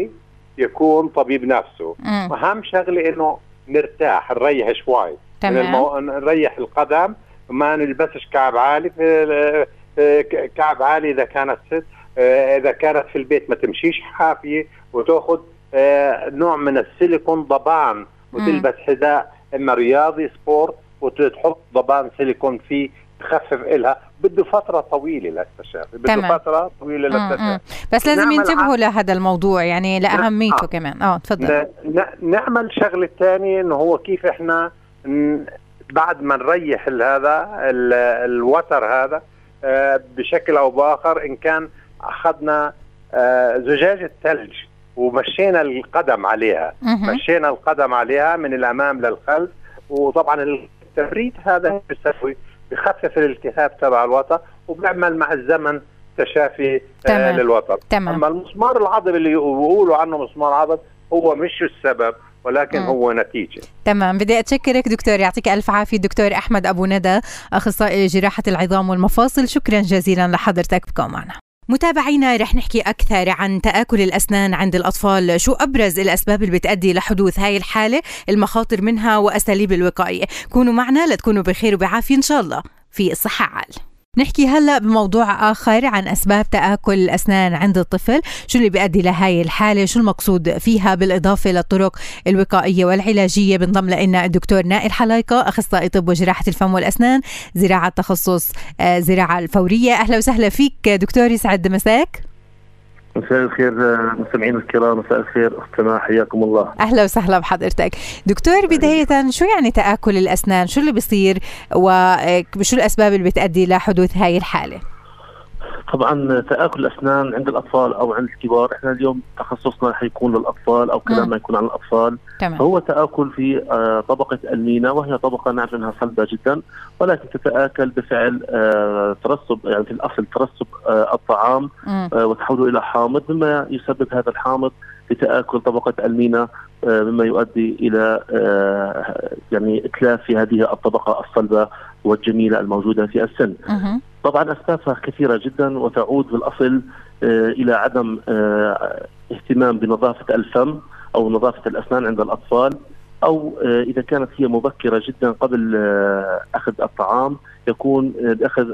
يكون 0.58 1.08
طبيب 1.08 1.44
نفسه. 1.44 1.96
أهم 2.06 2.62
شغلة 2.62 3.08
إنه 3.08 3.38
نرتاح 3.68 4.30
نريح 4.32 4.72
شوي. 4.72 5.16
تمام. 5.40 5.66
المو... 5.66 5.98
نريح 5.98 6.58
القدم 6.58 7.14
ما 7.48 7.76
نلبسش 7.76 8.28
كعب 8.32 8.56
عالي 8.56 8.90
كعب 10.56 10.82
عالي 10.82 11.10
إذا 11.10 11.24
كانت 11.24 11.58
ست 11.66 11.84
آه، 12.18 12.56
إذا 12.56 12.72
كانت 12.72 13.06
في 13.12 13.18
البيت 13.18 13.50
ما 13.50 13.56
تمشيش 13.56 14.00
حافية 14.00 14.66
وتأخذ 14.92 15.38
آه، 15.38 15.42
نوع 16.30 16.56
من 16.56 16.78
السيليكون 16.78 17.42
ضبان 17.42 18.06
وتلبس 18.32 18.74
حذاء 18.86 19.34
إما 19.54 19.74
رياضي 19.74 20.28
سبورت 20.28 20.74
وتحط 21.00 21.58
ضبان 21.74 22.10
سيليكون 22.16 22.58
فيه 22.58 22.90
تخفف 23.20 23.52
إلها. 23.52 24.00
بده 24.22 24.44
فترة 24.44 24.80
طويلة 24.80 25.30
للتشافي 25.30 25.98
بده 25.98 26.14
تمام. 26.14 26.38
فترة 26.38 26.70
طويلة 26.80 27.08
للتشافي 27.08 27.58
بس 27.92 28.06
لازم 28.06 28.30
ينتبهوا 28.30 28.76
لهذا 28.76 29.12
الموضوع 29.12 29.64
يعني 29.64 30.00
لأهميته 30.00 30.62
آه. 30.62 30.66
كمان. 30.66 31.02
آه 31.02 31.18
تفضل. 31.18 31.66
نعمل 32.22 32.72
شغلة 32.72 33.08
ثانية 33.18 33.60
إنه 33.60 33.74
هو 33.74 33.98
كيف 33.98 34.26
إحنا 34.26 34.70
بعد 35.92 36.22
ما 36.22 36.36
نريح 36.36 36.88
هذا 36.88 37.48
الوتر 38.24 38.84
هذا 38.84 39.22
آه، 39.64 40.00
بشكل 40.16 40.56
أو 40.56 40.70
بآخر 40.70 41.24
إن 41.24 41.36
كان 41.36 41.68
أخذنا 42.00 42.72
آه، 43.14 43.58
زجاجة 43.58 44.10
ثلج 44.22 44.52
ومشينا 44.96 45.60
القدم 45.60 46.26
عليها. 46.26 46.74
مشينا 46.82 47.48
القدم 47.48 47.94
عليها 47.94 48.36
من 48.36 48.54
الأمام 48.54 49.00
للخلف 49.00 49.50
وطبعا 49.90 50.42
التبريد 50.42 51.32
هذا 51.44 51.80
بيسوي 51.88 52.36
بخفف 52.70 53.18
الالتهاب 53.18 53.76
تبع 53.80 54.04
الوتر 54.04 54.40
وبيعمل 54.68 55.16
مع 55.16 55.32
الزمن 55.32 55.80
تشافي 56.18 56.80
تمام. 57.04 57.36
للوتر. 57.36 57.78
تمام. 57.90 58.14
أما 58.14 58.28
المسمار 58.28 58.76
العضل 58.76 59.16
اللي 59.16 59.28
بيقولوا 59.28 59.96
عنه 59.96 60.18
مسمار 60.18 60.52
عضل 60.52 60.78
هو 61.12 61.34
مش 61.34 61.62
السبب 61.62 62.14
ولكن. 62.44 62.78
هو 62.78 63.12
نتيجة. 63.12 63.60
تمام. 63.84 64.18
بدي 64.18 64.38
أتشكرك 64.38 64.88
دكتور 64.88 65.20
يعطيك 65.20 65.48
ألف 65.48 65.70
عافية. 65.70 65.96
دكتور 65.96 66.32
أحمد 66.32 66.66
أبو 66.66 66.86
ندى 66.86 67.20
أخصائي 67.52 68.06
جراحة 68.06 68.42
العظام 68.48 68.90
والمفاصل 68.90 69.48
شكرا 69.48 69.80
جزيلا 69.80 70.28
لحضرتك. 70.28 70.86
بكم 70.86 71.12
معنا. 71.12 71.34
متابعينا 71.72 72.36
رح 72.36 72.54
نحكي 72.54 72.80
أكثر 72.80 73.30
عن 73.30 73.60
تآكل 73.60 74.00
الأسنان 74.00 74.54
عند 74.54 74.76
الأطفال. 74.76 75.40
شو 75.40 75.52
أبرز 75.52 75.98
الأسباب 75.98 76.42
اللي 76.42 76.58
بتأدي 76.58 76.92
لحدوث 76.92 77.38
هاي 77.38 77.56
الحالة؟ 77.56 78.02
المخاطر 78.28 78.82
منها 78.82 79.18
وأساليب 79.18 79.72
الوقاية. 79.72 80.24
كونوا 80.50 80.72
معنا 80.72 81.06
لتكونوا 81.06 81.42
بخير 81.42 81.74
وبعافية. 81.74 82.16
إن 82.16 82.22
شاء 82.22 82.40
الله 82.40 82.62
في 82.90 83.12
الصحة 83.12 83.44
عال. 83.44 83.91
نحكي 84.18 84.46
هلا 84.46 84.78
بموضوع 84.78 85.50
آخر 85.50 85.86
عن 85.86 86.08
أسباب 86.08 86.50
تآكل 86.50 86.92
الأسنان 86.92 87.54
عند 87.54 87.78
الطفل، 87.78 88.20
شو 88.46 88.58
اللي 88.58 88.70
بيؤدي 88.70 89.02
لهي 89.02 89.42
الحالة، 89.42 89.84
شو 89.84 90.00
المقصود 90.00 90.58
فيها 90.58 90.94
بالإضافة 90.94 91.50
للطرق 91.52 91.96
الوقائية 92.26 92.84
والعلاجية؟ 92.84 93.56
بنضم 93.56 93.90
لنا 93.90 94.24
الدكتور 94.24 94.66
نائل 94.66 94.92
حلايقة 94.92 95.40
أخصائي 95.40 95.88
طب 95.88 96.08
وجراحة 96.08 96.44
الفم 96.48 96.74
والأسنان، 96.74 97.20
زراعة 97.54 97.88
تخصص 97.88 98.52
آه، 98.80 98.98
زراعة 98.98 99.38
الفورية، 99.38 99.92
أهلا 99.92 100.18
وسهلا 100.18 100.48
فيك 100.48 100.88
دكتور 100.88 101.30
يسعد 101.30 101.68
مساك. 101.68 102.31
مساء 103.16 103.42
الخير 103.42 103.72
مستمعين 104.14 104.56
الكرام 104.56 104.98
مساء 104.98 105.20
الخير 105.20 105.58
أختنا 105.58 105.98
حياكم 105.98 106.42
الله. 106.42 106.72
أهلا 106.80 107.04
وسهلا 107.04 107.38
بحضرتك. 107.38 107.90
دكتور 108.26 108.66
بداية 108.66 109.30
شو 109.30 109.44
يعني 109.44 109.70
تآكل 109.70 110.16
الأسنان؟ 110.16 110.66
شو 110.66 110.80
اللي 110.80 110.92
بيصير؟ 110.92 111.38
وشو 111.74 112.76
الأسباب 112.76 113.12
اللي 113.12 113.30
بتؤدي 113.30 113.66
لحدوث 113.66 114.16
هاي 114.16 114.36
الحالة؟ 114.36 114.80
طبعا 115.92 116.40
تآكل 116.40 116.86
الأسنان 116.86 117.34
عند 117.34 117.48
الأطفال 117.48 117.94
أو 117.94 118.14
عند 118.14 118.28
الكبار. 118.28 118.72
إحنا 118.72 118.92
اليوم 118.92 119.20
تخصصنا 119.38 119.92
حيكون 119.92 120.36
للأطفال 120.36 120.90
أو 120.90 121.00
كلامنا 121.00 121.36
يكون 121.36 121.56
عن 121.56 121.64
الأطفال. 121.64 122.18
تمام. 122.40 122.58
فهو 122.58 122.78
تآكل 122.78 123.30
في 123.30 123.62
آه، 123.70 124.00
طبقة 124.00 124.38
المينا 124.52 124.90
وهي 124.90 125.18
طبقة 125.18 125.52
نعرف 125.52 125.74
إنها 125.74 125.92
صلبه 126.00 126.26
جدا 126.32 126.62
ولكن 127.00 127.28
تتآكل 127.28 127.88
بفعل 127.88 128.40
آه، 128.48 129.16
ترسب 129.24 129.58
يعني 129.64 129.84
في 129.84 129.90
الأصل 129.90 130.26
ترسب 130.34 130.66
آه، 130.86 131.14
الطعام 131.14 131.70
وتحوله 132.12 132.68
إلى 132.68 132.82
حامض 132.82 133.22
مما 133.28 133.66
يسبب 133.70 134.06
هذا 134.12 134.30
الحامض 134.30 134.72
لتآكل 135.10 135.60
طبقة 135.60 135.94
المينا 136.04 136.48
مما 136.84 137.24
يؤدي 137.24 137.76
إلى 137.80 138.20
يعني 139.52 139.86
إتلاف 139.86 140.22
في 140.22 140.36
هذه 140.36 140.72
الطبقة 140.72 141.24
الصلبه 141.24 141.68
والجميلة 142.04 142.60
الموجودة 142.60 143.06
في 143.06 143.24
السن. 143.24 143.54
طبعا 144.24 144.52
اسبابها 144.52 145.00
كثيرة 145.02 145.40
جدا 145.44 145.78
وتعود 145.78 146.26
بالأصل 146.26 146.80
آه، 147.22 147.48
إلى 147.48 147.72
عدم 147.74 148.18
آه، 148.28 149.06
اهتمام 149.32 149.78
بنظافة 149.78 150.34
الفم 150.34 150.78
أو 151.14 151.30
نظافة 151.30 151.62
الأسنان 151.66 152.06
عند 152.06 152.20
الأطفال 152.20 152.72
أو 153.24 153.58
آه، 153.64 153.82
إذا 153.82 154.02
كانت 154.02 154.28
هي 154.36 154.46
مبكرة 154.46 155.02
جدا 155.08 155.30
قبل 155.30 155.76
أخذ 156.54 156.72
الطعام 156.82 157.36
يكون 157.68 158.12
بأخذ 158.18 158.66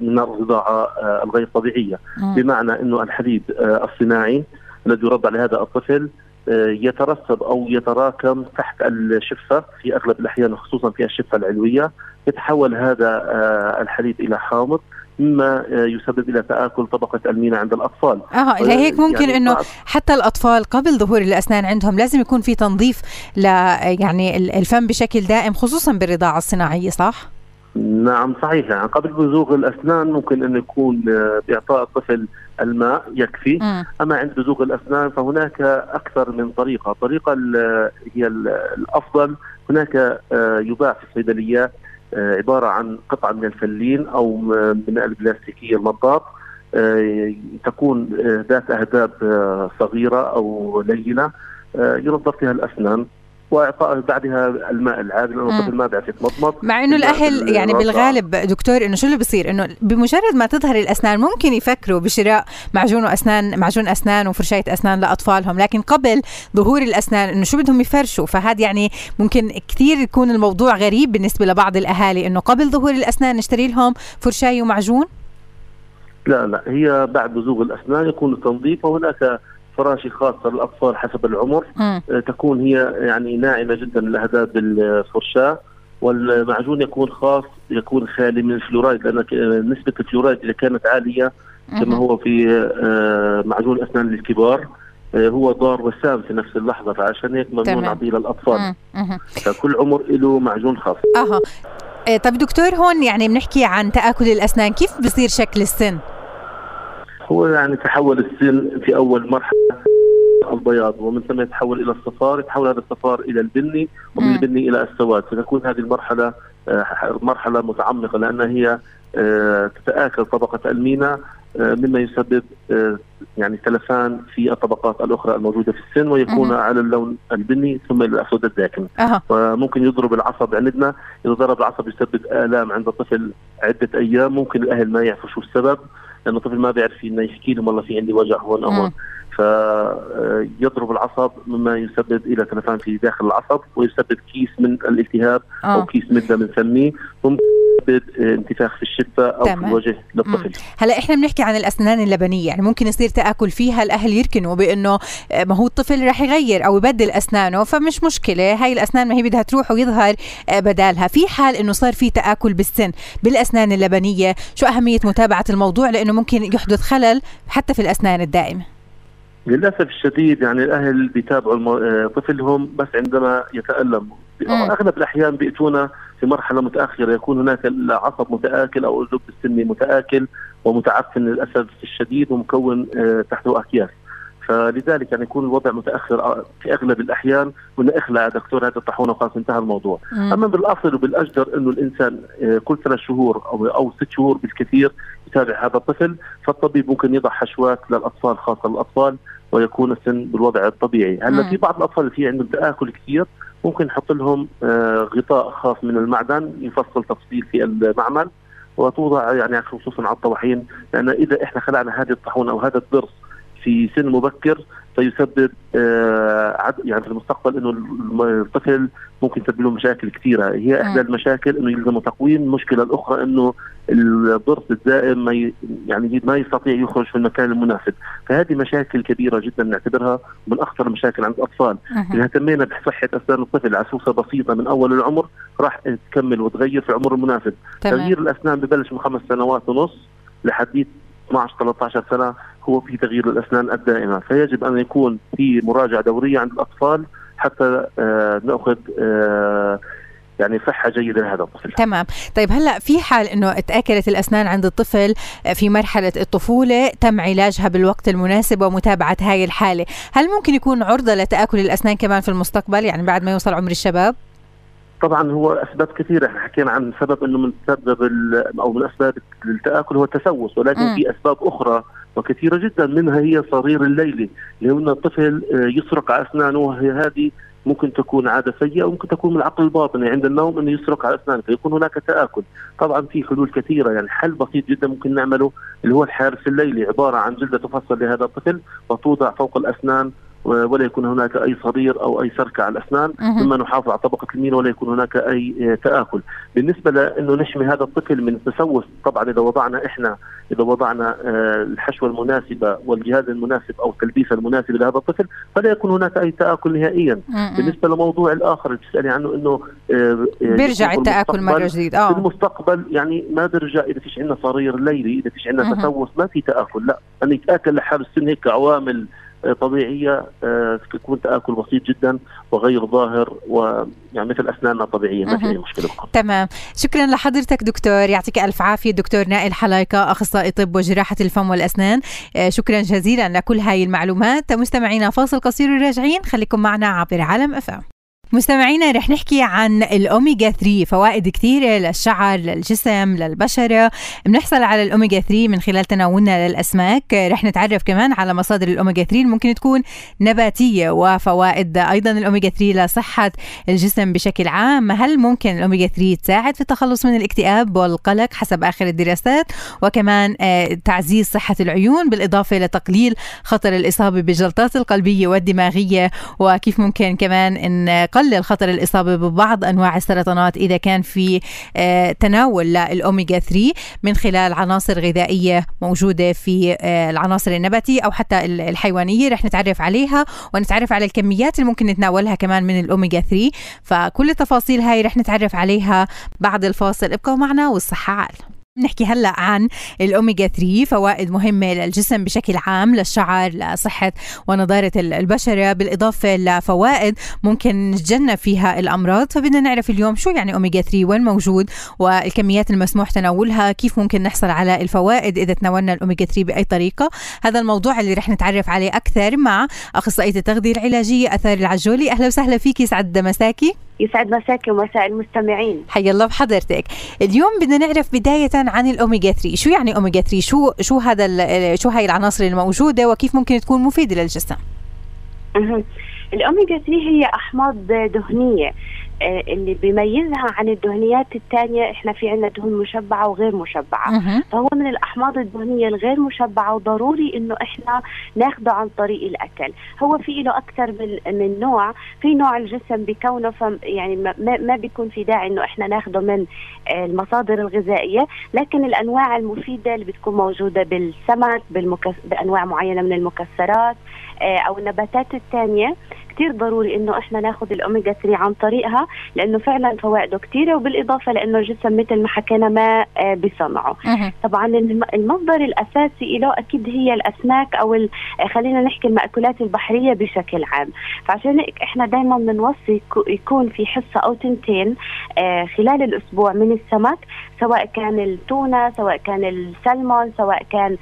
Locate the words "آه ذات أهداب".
48.20-49.10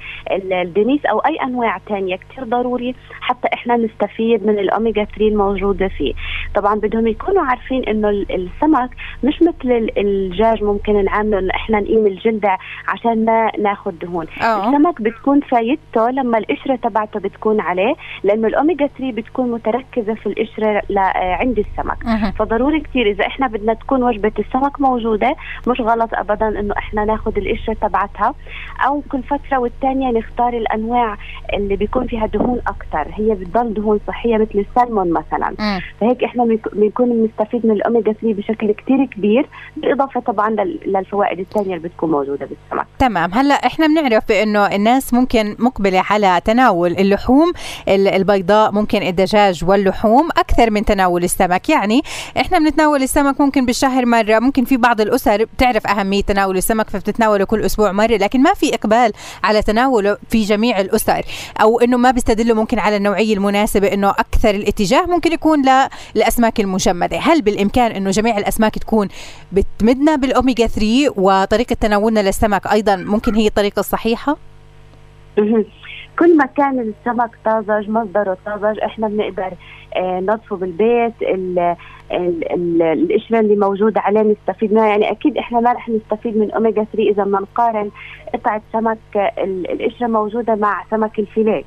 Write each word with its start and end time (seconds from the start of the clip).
الدنيس 0.51 1.05
أو 1.05 1.19
أي 1.19 1.35
أنواع 1.35 1.77
ثانية 1.77 2.15
كثير 2.15 2.43
ضروري 2.43 2.95
حتى 3.27 3.47
إحنا 3.53 3.77
نستفيد 3.77 4.45
من 4.47 4.59
الاوميجا 4.59 5.03
3 5.03 5.27
الموجودة 5.27 5.87
فيه. 5.87 6.13
طبعا 6.55 6.75
بدهم 6.75 7.07
يكونوا 7.07 7.43
عارفين 7.43 7.83
إنه 7.83 8.09
السمك 8.09 8.89
مش 9.23 9.41
مثل 9.41 9.89
الدجاج 9.97 10.63
ممكن 10.63 11.03
نعمله 11.05 11.39
إنه 11.39 11.51
إحنا 11.55 11.79
نقيم 11.79 12.07
الجلدة 12.07 12.57
عشان 12.87 13.25
ما 13.25 13.51
ناخذ 13.59 13.91
دهون. 13.91 14.25
أوه. 14.41 14.69
السمك 14.69 15.01
بتكون 15.01 15.39
فايدته 15.39 16.09
لما 16.09 16.37
القشرة 16.37 16.75
تبعته 16.75 17.19
بتكون 17.19 17.59
عليه 17.61 17.95
لأنه 18.23 18.47
الاوميجا 18.47 18.87
3 18.87 19.11
بتكون 19.11 19.51
متركزة 19.51 20.13
في 20.13 20.27
القشرة 20.27 20.81
عند 21.15 21.59
السمك. 21.59 22.05
أه. 22.05 22.31
فضروري 22.31 22.79
كثير 22.79 23.09
إذا 23.11 23.27
إحنا 23.27 23.47
بدنا 23.47 23.73
تكون 23.73 24.03
وجبة 24.03 24.31
السمك 24.39 24.81
موجودة 24.81 25.35
مش 25.67 25.81
غلط 25.81 26.09
ابدا 26.13 26.59
إنه 26.59 26.73
إحنا 26.77 27.05
ناخذ 27.05 27.37
القشرة 27.37 27.73
تبعتها. 27.73 28.33
أو 28.87 29.01
كل 29.11 29.23
فترة 29.23 29.57
والثانيه 29.57 30.11
نختار 30.11 30.53
الأنواع 30.53 31.17
اللي 31.53 31.75
بيكون 31.75 32.07
فيها 32.07 32.25
دهون 32.25 32.61
أكثر 32.67 33.07
هي 33.17 33.35
بتضل 33.35 33.73
دهون 33.73 33.99
صحية 34.07 34.37
مثل 34.37 34.65
السلمون 34.69 35.11
مثلا. 35.11 35.55
أه. 35.59 35.81
فهيك 36.01 36.23
إحنا 36.23 36.57
بنكون 36.73 37.09
بنستفيد 37.09 37.65
من 37.65 37.71
الأوميجا 37.71 38.11
3 38.11 38.33
بشكل 38.33 38.71
كثير 38.71 39.05
كبير 39.05 39.49
بالإضافة 39.77 40.19
طبعا 40.19 40.49
للفوائد 40.85 41.39
الثانية 41.39 41.75
اللي 41.75 41.87
بتكون 41.89 42.11
موجودة 42.11 42.45
بالسمك. 42.45 42.87
تمام. 42.99 43.33
هلأ 43.33 43.53
إحنا 43.55 43.87
بنعرف 43.87 44.23
بإنه 44.29 44.65
الناس 44.75 45.13
ممكن 45.13 45.55
مقبلة 45.59 46.03
على 46.09 46.41
تناول 46.45 46.91
اللحوم 46.91 47.51
البيضاء 47.87 48.71
ممكن 48.71 49.01
الدجاج 49.03 49.63
واللحوم 49.65 50.29
أكثر 50.37 50.71
من 50.71 50.85
تناول 50.85 51.23
السمك. 51.23 51.69
يعني 51.69 52.01
إحنا 52.37 52.59
بنتناول 52.59 53.03
السمك 53.03 53.41
ممكن 53.41 53.65
بالشهر 53.65 54.05
مرة 54.05 54.39
ممكن 54.39 54.63
في 54.65 54.77
بعض 54.77 55.01
الأسر 55.01 55.43
بتعرف 55.43 55.87
أهمية 55.87 56.21
تناول 56.21 56.57
السمك 56.57 56.89
فبتتناوله 56.89 57.45
كل 57.45 57.61
أسبوع 57.61 57.91
مرة 57.91 58.17
لكن 58.17 58.41
ما 58.41 58.53
في 58.53 58.73
إقبال 58.75 59.11
على 59.43 59.61
تناوله 59.61 60.17
في 60.29 60.43
جميع 60.43 60.79
الأسر 60.79 61.21
أو 61.61 61.79
إنه 61.79 61.97
ما 61.97 62.11
بيستدلوا 62.11 62.55
ممكن 62.55 62.79
على 62.79 62.97
النوعية 63.07 63.33
المناسبة 63.33 63.93
إنه 63.93 64.09
أكثر 64.09 64.49
الاتجاه 64.49 65.05
ممكن 65.05 65.31
يكون 65.31 65.61
للأسماك 66.15 66.59
المجمده 66.59 67.17
هل 67.17 67.41
بالإمكان 67.41 67.91
إنه 67.91 68.09
جميع 68.09 68.37
الأسماك 68.37 68.77
تكون 68.77 69.07
بتمدنا 69.51 70.15
بالاوميجا 70.15 70.67
3 70.67 71.13
وطريقة 71.17 71.73
تناولنا 71.73 72.19
للسمك 72.19 72.67
أيضا 72.67 72.95
ممكن 72.95 73.35
هي 73.35 73.47
الطريقة 73.47 73.79
الصحيحة؟ 73.79 74.37
كل 76.19 76.37
ما 76.37 76.45
كان 76.45 76.79
السمك 76.79 77.29
طازج 77.45 77.89
مصدره 77.89 78.37
طازج 78.45 78.79
إحنا 78.79 79.07
بنقدر 79.07 79.51
آه، 79.95 80.19
نظفه 80.19 80.55
بالبيت 80.55 81.13
القشره 82.11 83.39
اللي 83.39 83.55
موجوده 83.55 84.01
عليه 84.01 84.21
نستفيد 84.21 84.73
منها 84.73 84.87
يعني 84.87 85.11
أكيد 85.11 85.37
إحنا 85.37 85.59
ما 85.59 85.71
رح 85.71 85.89
نستفيد 85.89 86.37
من 86.37 86.51
أوميجا 86.51 86.83
3 86.83 87.09
إذا 87.09 87.23
بدنا 87.23 87.39
نقارن 87.39 87.89
قطعة 88.33 88.61
سمك 88.73 88.97
القشره 89.69 90.07
موجودة 90.07 90.55
مع 90.55 90.83
سمك 90.91 91.19
الفيليه. 91.19 91.63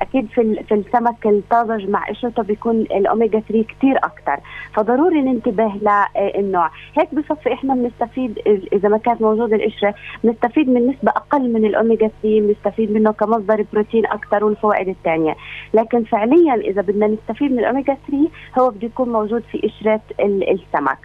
أكيد 0.00 0.26
في 0.34 0.62
في 0.68 0.74
السمك 0.74 1.26
الطازج 1.26 1.88
مع 1.88 2.08
قشرته 2.08 2.42
بيكون 2.42 2.80
الأوميجا 2.80 3.40
3 3.40 3.64
كثير 3.68 3.96
أكثر 3.96 4.36
فضروري 4.74 5.20
ننتبه 5.20 5.72
للنوع 6.36 6.70
هيك 6.98 7.14
بصفي 7.14 7.52
إحنا 7.52 7.74
بنستفيد 7.74 8.38
إذا 8.72 8.88
ما 8.88 8.98
كانت 8.98 9.22
موجوده 9.22 9.56
القشره 9.56 9.94
بنستفيد 10.24 10.68
من 10.68 10.86
نسبة 10.86 11.10
أقل 11.10 11.52
من 11.52 11.64
الأوميجا 11.64 12.10
3 12.22 12.40
بنستفيد 12.40 12.90
منه 12.92 13.12
كمصدر 13.12 13.64
بروتين 13.72 14.06
أكثر 14.06 14.44
والفوائد 14.44 14.88
الثانية. 14.88 15.36
لكن 15.74 16.04
فعليا 16.04 16.54
إذا 16.54 16.82
بدنا 16.82 17.06
نستفيد 17.06 17.52
من 17.52 17.58
الأوميجا 17.58 17.96
3 18.10 18.28
هو 18.58 18.70
بده 18.70 18.86
يكون 18.86 19.08
موجود 19.08 19.42
في 19.52 19.66
قشره 19.80 20.00
السمك. 20.20 20.98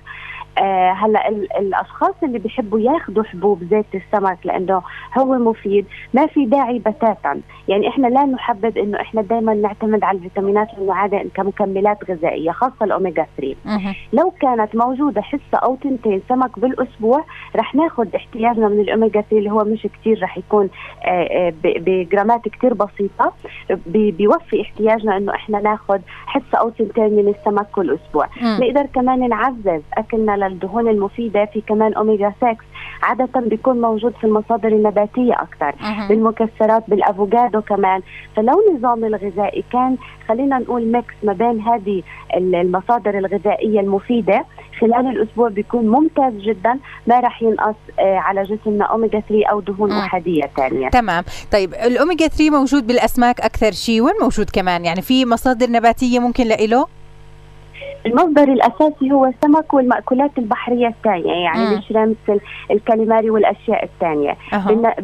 آه 0.59 0.91
هلا 0.91 1.27
الأشخاص 1.59 2.13
اللي 2.23 2.39
بيحبوا 2.39 2.79
ياخذوا 2.79 3.23
حبوب 3.23 3.63
زيت 3.63 3.85
السمك 3.95 4.37
لأنه 4.43 4.81
هو 5.17 5.37
مفيد 5.37 5.85
ما 6.13 6.27
في 6.27 6.45
داعي 6.45 6.79
بتاتا. 6.79 7.41
يعني 7.67 7.87
إحنا 7.89 8.07
لا 8.07 8.25
نحبذ 8.25 8.77
إنه 8.77 9.01
إحنا 9.01 9.21
دائما 9.21 9.53
نعتمد 9.53 10.03
على 10.03 10.17
الفيتامينات 10.17 10.67
المعاده 10.77 11.25
كمكملات 11.33 12.11
غذائية 12.11 12.51
خاصة 12.51 12.75
الاوميجا 12.85 13.25
3 13.37 13.55
لو 14.13 14.31
كانت 14.41 14.75
موجودة 14.75 15.21
حصة 15.21 15.57
أو 15.63 15.75
تنتين 15.75 16.21
سمك 16.29 16.59
بالأسبوع 16.59 17.23
رح 17.55 17.75
ناخذ 17.75 18.15
احتياجنا 18.15 18.67
من 18.67 18.79
الاوميجا 18.79 19.21
3 19.21 19.37
اللي 19.37 19.51
هو 19.51 19.63
مش 19.63 19.87
كثير 20.01 20.23
رح 20.23 20.37
يكون 20.37 20.69
آه، 21.05 21.07
آه، 21.07 21.53
بجرامات 21.63 22.41
كثير 22.49 22.73
بسيطة 22.73 23.33
بيوفي 23.87 24.61
احتياجنا 24.61 25.17
إنه 25.17 25.35
إحنا 25.35 25.61
ناخذ 25.61 25.99
حصة 26.25 26.57
أو 26.59 26.69
تنتين 26.69 27.13
من 27.15 27.27
السمك 27.27 27.67
كل 27.71 27.93
أسبوع. 27.93 28.27
نقدر 28.59 28.85
كمان 28.93 29.29
نعزز 29.29 29.81
أكلنا 29.97 30.37
الدهون 30.51 30.87
المفيدة 30.87 31.45
في 31.45 31.61
كمان 31.61 31.93
أوميجا 31.93 32.33
6 32.37 32.57
عادة 33.03 33.39
بيكون 33.39 33.81
موجود 33.81 34.13
في 34.21 34.23
المصادر 34.23 34.67
النباتية 34.67 35.33
أكثر 35.33 35.75
أه. 35.81 36.07
بالمكسرات 36.07 36.83
بالأفوكادو 36.87 37.61
كمان 37.61 38.01
فلو 38.35 38.53
النظام 38.69 39.05
الغذائي 39.05 39.63
كان 39.73 39.97
خلينا 40.27 40.59
نقول 40.59 40.91
mix 40.91 41.13
ما 41.23 41.33
بين 41.33 41.61
هذه 41.61 42.03
المصادر 42.35 43.17
الغذائية 43.17 43.79
المفيدة 43.79 44.45
خلال 44.79 45.07
الأسبوع 45.07 45.49
بيكون 45.49 45.87
ممتاز 45.87 46.33
جدا 46.33 46.79
ما 47.07 47.19
راح 47.19 47.41
ينقص 47.41 47.75
آه، 47.99 48.15
على 48.15 48.43
جسمنا 48.43 48.85
أوميجا 48.85 49.19
3 49.19 49.45
أو 49.51 49.59
دهون. 49.59 49.91
أحادية 49.91 50.43
ثانية 50.57 50.89
تمام 50.89 51.23
طيب 51.51 51.73
الأوميجا 51.73 52.27
3 52.27 52.49
موجود 52.49 52.87
بالأسماك 52.87 53.41
أكثر 53.41 53.71
شيء 53.71 54.01
وين 54.01 54.13
موجود 54.21 54.49
كمان 54.49 54.85
يعني 54.85 55.01
في 55.01 55.25
مصادر 55.25 55.71
نباتية 55.71 56.19
ممكن 56.19 56.43
لإله؟ 56.43 56.98
المصدر 58.05 58.43
الأساسي 58.43 59.11
هو 59.11 59.25
السمك 59.25 59.73
والمأكولات 59.73 60.31
البحرية 60.37 60.87
الثانية 60.87 61.33
يعني 61.33 61.67
مم. 61.67 61.73
ال 61.77 61.85
shrimps 61.85 62.41
الكاليماري 62.71 63.29
والأشياء 63.29 63.83
الثانية 63.83 64.37
أه. 64.53 64.95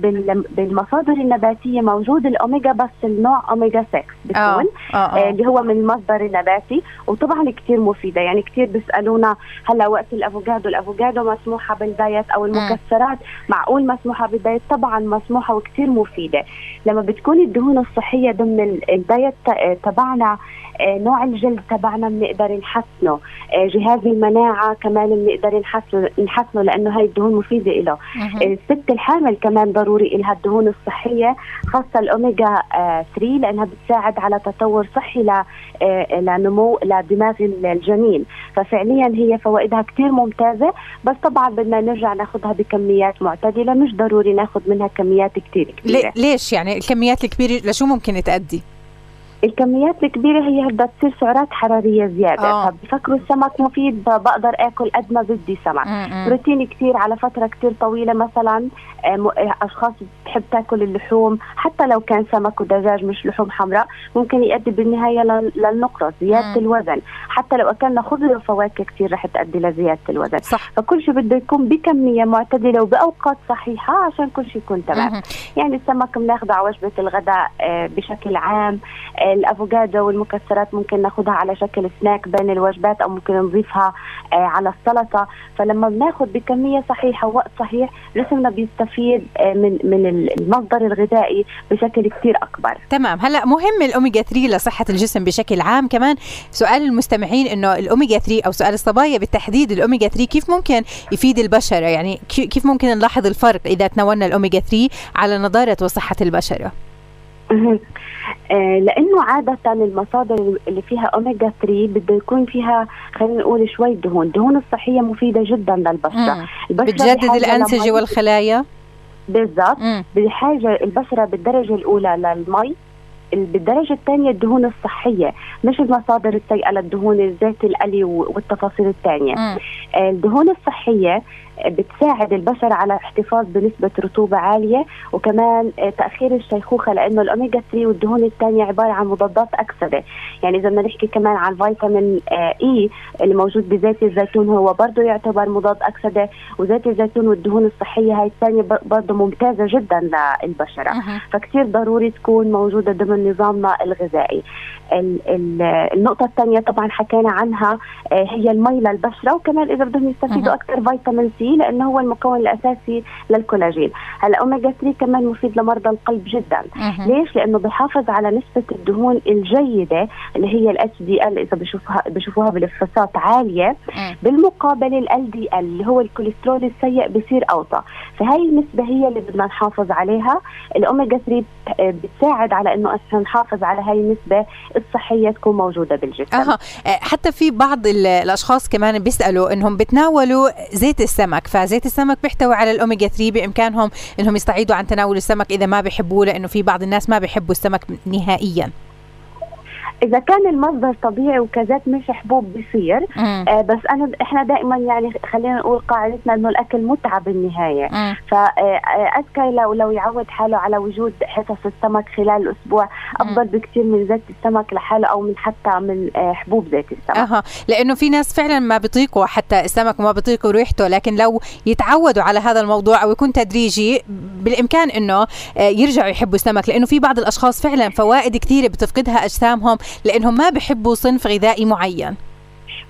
بالمصادر 0.57 1.13
النباتية 1.13 1.81
موجود 1.81 2.25
الأوميجا 2.25 2.71
بس 2.71 2.89
النوع 3.03 3.41
أوميجا 3.49 3.85
6 3.89 4.01
بيكون 4.25 4.41
آه. 4.41 4.63
آه. 4.93 4.97
آه. 4.97 5.29
اللي 5.29 5.47
هو 5.47 5.63
من 5.63 5.71
المصدر 5.71 6.25
النباتي 6.25 6.83
وطبعا 7.07 7.51
كثير 7.51 7.79
مفيدة 7.79 8.21
يعني 8.21 8.41
كثير 8.41 8.65
بيسألونا 8.65 9.35
هلأ 9.65 9.87
وقت 9.87 10.13
الأفوكادو 10.13 10.69
الأفوكادو 10.69 11.31
مسموحة 11.31 11.75
بال 11.75 11.93
diet 11.93 12.29
أو 12.29 12.45
المكسرات 12.45 13.17
معقول 13.49 13.87
مسموحة 13.87 14.27
بال 14.27 14.39
diet 14.39 14.61
طبعا 14.69 14.99
مسموحة 14.99 15.55
وكثير 15.55 15.89
مفيدة 15.89 16.43
لما 16.85 17.01
بتكون 17.01 17.39
الدهون 17.39 17.77
الصحية 17.77 18.31
ضمن 18.31 18.79
ال 18.89 18.98
diet 18.98 19.33
تبعنا 19.83 20.37
آه، 20.81 20.97
نوع 20.97 21.23
الجلد 21.23 21.59
تبعنا 21.69 22.09
بنقدر 22.09 22.45
نحسنه 23.05 23.19
آه، 23.53 23.67
جهاز 23.67 23.99
المناعة 24.05 24.73
كمان 24.73 25.09
بنقدر 25.09 25.59
نحسنه 25.59 26.09
نحسنه 26.25 26.61
لأنه 26.61 26.97
هاي 26.97 27.05
الدهون 27.05 27.35
مفيدة 27.35 27.71
له 27.71 27.91
آه، 27.91 27.97
الست 28.43 28.89
الحامل 28.89 29.35
كمان 29.41 29.71
ضروري 29.71 30.09
لها 30.09 30.33
الدهون 30.33 30.67
الصحية 30.67 31.35
خاصة 31.67 31.99
الأوميجا 31.99 32.55
3 33.15 33.25
لأنها 33.25 33.65
بتساعد 33.65 34.19
على 34.19 34.39
تطور 34.39 34.87
صحي 34.95 35.43
لنمو 36.21 36.79
لدماغ 36.83 37.33
الجنين. 37.41 38.25
ففعليا 38.55 39.07
هي 39.15 39.37
فوائدها 39.37 39.81
كثير 39.81 40.11
ممتازة 40.11 40.73
بس 41.03 41.15
طبعا 41.23 41.49
بدنا 41.49 41.81
نرجع 41.81 42.13
ناخذها 42.13 42.53
بكميات 42.53 43.21
معتدلة 43.21 43.73
مش 43.73 43.95
ضروري 43.95 44.33
ناخذ 44.33 44.61
منها 44.67 44.87
كميات 44.87 45.31
كثير 45.39 45.75
كبيرة. 45.77 46.13
ليش 46.15 46.53
يعني 46.53 46.77
الكميات 46.77 47.23
الكبيرة؟ 47.23 47.69
لشو 47.69 47.85
ممكن 47.85 48.23
تأدي؟ 48.23 48.74
الكميات 49.45 50.03
الكبيرة 50.03 50.41
هي 50.43 50.67
بدها 50.67 50.89
تصير 50.99 51.15
سعرات 51.21 51.47
حرارية 51.51 52.05
زيادة. 52.07 52.43
آه. 52.51 52.69
فبفكروا 52.69 53.17
السمك 53.17 53.61
مفيد 53.61 54.03
بقدر 54.03 54.51
آكل 54.59 54.89
قد 54.95 55.13
ما 55.13 55.21
بدي 55.21 55.57
سمك. 55.65 55.85
بروتين 56.27 56.67
كثير 56.67 56.97
على 56.97 57.15
فترة 57.17 57.47
كثير 57.47 57.73
طويلة 57.81 58.13
مثلا 58.13 58.67
آه، 59.05 59.31
أشخاص 59.61 59.93
بتحب 60.23 60.43
تاكل 60.51 60.83
اللحوم. 60.83 61.37
حتى 61.55 61.85
لو 61.87 61.99
كان 61.99 62.25
سمك 62.31 62.61
ودجاج 62.61 63.05
مش 63.05 63.25
لحوم 63.25 63.51
حمراء 63.51 63.87
ممكن 64.15 64.43
يؤدي 64.43 64.71
بالنهاية 64.71 65.23
للنقرس 65.55 66.13
زيادة. 66.21 66.55
الوزن. 66.59 67.01
حتى 67.29 67.57
لو 67.57 67.69
أكلنا 67.69 68.01
خضر 68.01 68.35
وفواكه 68.37 68.83
كثير 68.83 69.13
رح 69.13 69.25
تؤدي 69.25 69.59
لزيادة 69.59 69.99
الوزن. 70.09 70.37
صح. 70.37 70.71
فكل 70.71 71.01
شيء 71.03 71.13
بده 71.13 71.35
يكون 71.37 71.67
بكمية 71.69 72.23
معتدلة 72.23 72.81
وبأوقات 72.83 73.37
صحيحة 73.49 73.93
عشان 74.05 74.29
كل 74.29 74.45
شيء 74.45 74.61
يكون 74.61 74.85
تمام. 74.85 75.21
يعني 75.57 75.75
السمك 75.75 76.17
بناخذه 76.17 76.53
على 76.53 76.67
وجبة 76.67 76.91
الغداء 76.99 77.51
آه، 77.61 77.87
بشكل 77.97 78.35
عام 78.35 78.79
آه، 79.19 79.34
الأفوكادو 79.35 80.07
والمكسرات 80.07 80.73
ممكن 80.73 81.01
ناخذها 81.01 81.33
على 81.33 81.55
شكل 81.55 81.89
سناك 82.01 82.27
بين 82.27 82.49
الوجبات 82.49 83.01
أو 83.01 83.09
ممكن 83.09 83.33
نضيفها 83.33 83.93
على 84.31 84.73
السلطة. 84.79 85.27
فلما 85.57 85.89
بناخذ 85.89 86.25
بكمية 86.25 86.83
صحيحة 86.89 87.27
ووقت 87.27 87.51
صحيح 87.59 87.89
جسمنا 88.15 88.49
بيستفيد 88.49 88.95
يستفيد 88.95 89.27
آه، 89.37 89.53
من 89.53 89.79
من 89.83 90.05
المصدر 90.39 90.77
الغذائي 90.77 91.45
بشكل 91.71 92.09
كثير 92.09 92.37
أكبر. 92.43 92.77
تمام. 92.89 93.19
هلأ 93.19 93.45
مهم 93.45 93.81
الاوميجا 93.81 94.21
3 94.21 94.47
لصحة 94.47 94.85
الجسم 94.89 95.23
بشكل 95.23 95.61
عام 95.61 95.87
كمان. 95.87 96.15
سؤال 96.51 96.81
المستمعين 96.81 97.47
إنه 97.47 97.75
الاوميجا 97.75 98.19
3 98.19 98.41
أو 98.45 98.51
سؤال 98.51 98.73
الصبايا 98.73 99.17
بالتحديد 99.17 99.71
الاوميجا 99.71 100.07
3 100.07 100.25
كيف 100.25 100.49
ممكن 100.49 100.81
يفيد 101.11 101.39
البشره 101.39 101.85
يعني 101.85 102.19
كيف 102.29 102.65
ممكن 102.65 102.87
نلاحظ 102.87 103.25
الفرق 103.25 103.61
إذا 103.65 103.87
تناولنا 103.87 104.25
الاوميجا 104.25 104.59
3 104.59 104.89
على 105.15 105.37
نضاره 105.37 105.77
وصحة 105.81 106.15
البشره 106.21 106.71
آه 107.51 107.79
لأنه 108.79 109.23
عادة 109.27 109.73
المصادر 109.73 110.57
اللي 110.67 110.81
فيها 110.81 111.05
اوميجا 111.05 111.51
3 111.61 111.87
بده 111.87 112.15
يكون 112.15 112.45
فيها 112.45 112.87
خلينا 113.15 113.39
نقول 113.39 113.69
شوي 113.69 113.95
دهون، 113.95 114.25
الدهون 114.25 114.57
الصحية 114.57 115.01
مفيدة 115.01 115.43
جدا 115.43 115.75
للبشرة. 115.75 116.47
بتجدد 116.69 117.35
الأنسجة 117.35 117.91
والخلايا؟ 117.91 118.65
بالضبط. 119.29 119.77
بحاجة 120.15 120.79
البشرة 120.83 121.25
بالدرجة 121.25 121.75
الأولى 121.75 122.15
للمي 122.17 122.75
بالدرجة 123.33 123.93
الثانية 123.93 124.29
الدهون 124.29 124.65
الصحية 124.65 125.33
مش 125.63 125.79
المصادر 125.79 126.29
السيئة 126.29 126.71
للدهون 126.71 127.19
الزيت 127.19 127.63
القلي 127.63 128.03
والتفاصيل 128.03 128.87
الثانية. 128.87 129.35
الدهون 129.97 130.49
الصحية 130.49 131.21
بتساعد 131.67 132.33
البشر 132.33 132.73
على 132.73 132.95
احتفاظ 132.95 133.45
بنسبة 133.49 133.91
رطوبة 133.99 134.37
عالية 134.37 134.85
وكمان 135.13 135.71
تأخير 135.97 136.35
الشيخوخة 136.35 136.93
لأنه 136.93 137.21
الأوميجا 137.21 137.61
3 137.71 137.87
والدهون 137.87 138.23
الثانية 138.23 138.63
عبارة 138.63 138.91
عن 138.91 139.05
مضادات 139.05 139.47
أكسدة. 139.53 140.03
يعني 140.43 140.57
إذا 140.57 140.69
بدنا 140.69 140.81
نحكي 140.81 141.07
كمان 141.07 141.35
عن 141.35 141.55
فيتامين 141.55 142.21
إي 142.61 142.89
اللي 143.21 143.35
موجود 143.35 143.69
بزيت 143.69 144.03
الزيتون 144.03 144.49
هو 144.49 144.73
برضه 144.73 145.01
يعتبر 145.01 145.49
مضاد 145.49 145.77
أكسدة. 145.81 146.29
وزيت 146.59 146.87
الزيتون 146.87 147.27
والدهون 147.27 147.65
الصحية 147.65 148.13
هاي 148.13 148.27
الثانية 148.27 148.65
برضه 148.85 149.13
ممتازة 149.13 149.65
جدا 149.67 150.09
للبشرة. 150.43 150.93
فكتير 151.31 151.65
ضروري 151.65 152.11
تكون 152.11 152.51
موجودة 152.51 152.91
ضمن 152.91 153.29
نظامنا 153.29 153.77
الغذائي. 153.83 154.43
النقطة 154.93 156.25
الثانية 156.25 156.59
طبعا 156.59 156.89
حكينا 156.89 157.31
عنها 157.31 157.79
آه، 158.11 158.25
هي 158.29 158.51
المي 158.51 158.79
للبشرة 158.79 159.33
وكمان 159.35 159.69
إذا 159.69 159.85
بدهم 159.85 160.09
يستفيدوا 160.09 160.53
أكثر 160.53 160.81
فيتامين 160.89 161.31
سي 161.39 161.55
لأنه 161.55 161.85
هو 161.85 161.99
المكون 161.99 162.39
الأساسي 162.39 163.03
للكولاجين. 163.29 163.91
هلأ 164.19 164.37
أوميجا 164.37 164.71
3 164.81 164.97
كمان 164.99 165.25
مفيد 165.25 165.59
لمرضى 165.59 165.89
القلب 165.89 166.23
جدا. 166.27 166.61
ليش؟ 167.07 167.35
لأنه 167.35 167.59
بحافظ 167.59 168.09
على 168.09 168.27
نسبة 168.27 168.63
الدهون 168.71 169.21
الجيدة 169.27 170.07
اللي 170.35 170.47
هي 170.47 170.71
ال 170.71 171.01
HDL 171.01 171.39
إذا 171.39 171.57
بشوفها 171.57 172.03
بشوفوها 172.07 172.49
بالفحوصات 172.49 173.17
عالية. 173.17 173.75
بالمقابل 174.23 175.07
ال 175.11 175.31
LDL 175.31 175.75
اللي 175.75 175.87
هو 175.87 176.01
الكوليسترول 176.01 176.63
السيء 176.63 177.07
بصير 177.07 177.43
أوطى. 177.51 177.81
فهي 178.19 178.35
النسبة 178.49 178.83
هي 178.83 179.07
اللي 179.07 179.19
بدنا 179.19 179.45
نحافظ 179.45 179.91
عليها. 179.91 180.41
الأوميجا 180.75 181.17
3 181.17 181.43
آه، 181.79 181.93
بتساعد 182.03 182.53
على 182.53 182.73
إنه 182.73 182.99
نحافظ 183.13 183.63
على 183.63 183.81
هاي 183.81 183.99
النسبة 183.99 184.45
الصحيه 184.77 185.29
تكون 185.29 185.57
موجودة 185.57 185.95
بالجسم. 185.95 186.35
أها. 186.35 186.59
حتى 186.85 187.31
في 187.31 187.51
بعض 187.51 187.87
الأشخاص 187.87 188.69
كمان 188.69 188.99
بيسألوا 188.99 189.53
إنهم 189.53 189.77
بتناولوا 189.77 190.49
زيت 190.75 191.01
السمك 191.01 191.47
فزيت 191.47 191.85
السمك 191.85 192.17
بيحتوي 192.23 192.53
على 192.55 192.71
الاوميجا 192.71 193.07
3 193.07 193.31
بإمكانهم 193.31 193.91
إنهم 194.19 194.35
يستعيدوا 194.35 194.75
عن 194.75 194.87
تناول 194.87 195.17
السمك 195.17 195.51
إذا 195.51 195.65
ما 195.65 195.81
بيحبوه 195.81 196.25
لأنه 196.25 196.47
في 196.47 196.61
بعض 196.61 196.83
الناس 196.83 197.09
ما 197.09 197.19
بيحبوا 197.19 197.51
السمك 197.51 197.81
نهائيا. 198.05 198.69
إذا 200.03 200.19
كان 200.19 200.47
المصدر 200.47 200.95
طبيعي 201.03 201.39
وكذات 201.39 201.87
مش 201.87 202.11
حبوب 202.11 202.45
بصير 202.53 203.07
آه 203.47 203.61
بس 203.61 203.79
أنا 203.89 204.11
إحنا 204.21 204.43
دائما 204.43 204.77
يعني 204.77 205.11
خلينا 205.31 205.57
نقول 205.57 205.79
قاعدتنا 205.79 206.33
إنه 206.33 206.49
الأكل 206.49 206.81
متعه 206.81 207.19
بالنهاية. 207.19 207.87
فاذكى 208.31 209.41
آه، 209.41 209.51
لو 209.51 209.73
لو 209.73 209.91
يعود 209.91 210.27
حاله 210.27 210.57
على 210.57 210.77
وجود 210.77 211.13
حصص 211.23 211.57
السمك 211.65 212.05
خلال 212.17 212.41
الأسبوع 212.47 212.89
أفضل 213.21 213.45
بكثير 213.45 213.83
من 213.83 214.07
زيت 214.07 214.21
السمك 214.29 214.73
لحاله 214.73 215.07
أو 215.07 215.21
من 215.21 215.37
حتى 215.37 215.79
من 215.79 216.09
آه 216.15 216.33
حبوب 216.33 216.67
زيت 216.71 216.91
السمك. 216.91 217.17
أها. 217.17 217.43
لأنه 217.67 217.95
في 217.95 218.09
ناس 218.09 218.33
فعلا 218.33 218.59
ما 218.59 218.77
بيطيقوا 218.77 219.25
حتى 219.25 219.59
السمك 219.59 219.99
وما 219.99 220.11
بيطيقوا 220.11 220.51
ريحته 220.51 220.87
لكن 220.87 221.15
لو 221.15 221.41
يتعودوا 221.65 222.23
على 222.23 222.39
هذا 222.39 222.61
الموضوع 222.61 223.03
أو 223.03 223.11
يكون 223.11 223.33
تدريجي 223.33 224.01
بالإمكان 224.41 224.89
إنه 224.89 225.27
آه، 225.57 225.61
يرجعوا 225.61 226.07
يحبوا 226.07 226.35
السمك 226.35 226.69
لأنه 226.69 226.85
في 226.85 226.99
بعض 226.99 227.19
الأشخاص 227.19 227.61
فعلا 227.61 227.89
فوائد 227.89 228.37
كثيرة 228.37 228.67
بتفقدها 228.67 229.25
أجسامهم 229.25 229.77
لأنهم 230.03 230.37
ما 230.37 230.49
بحبوا 230.49 230.95
صنف 230.95 231.27
غذائي 231.27 231.65
معين. 231.65 232.15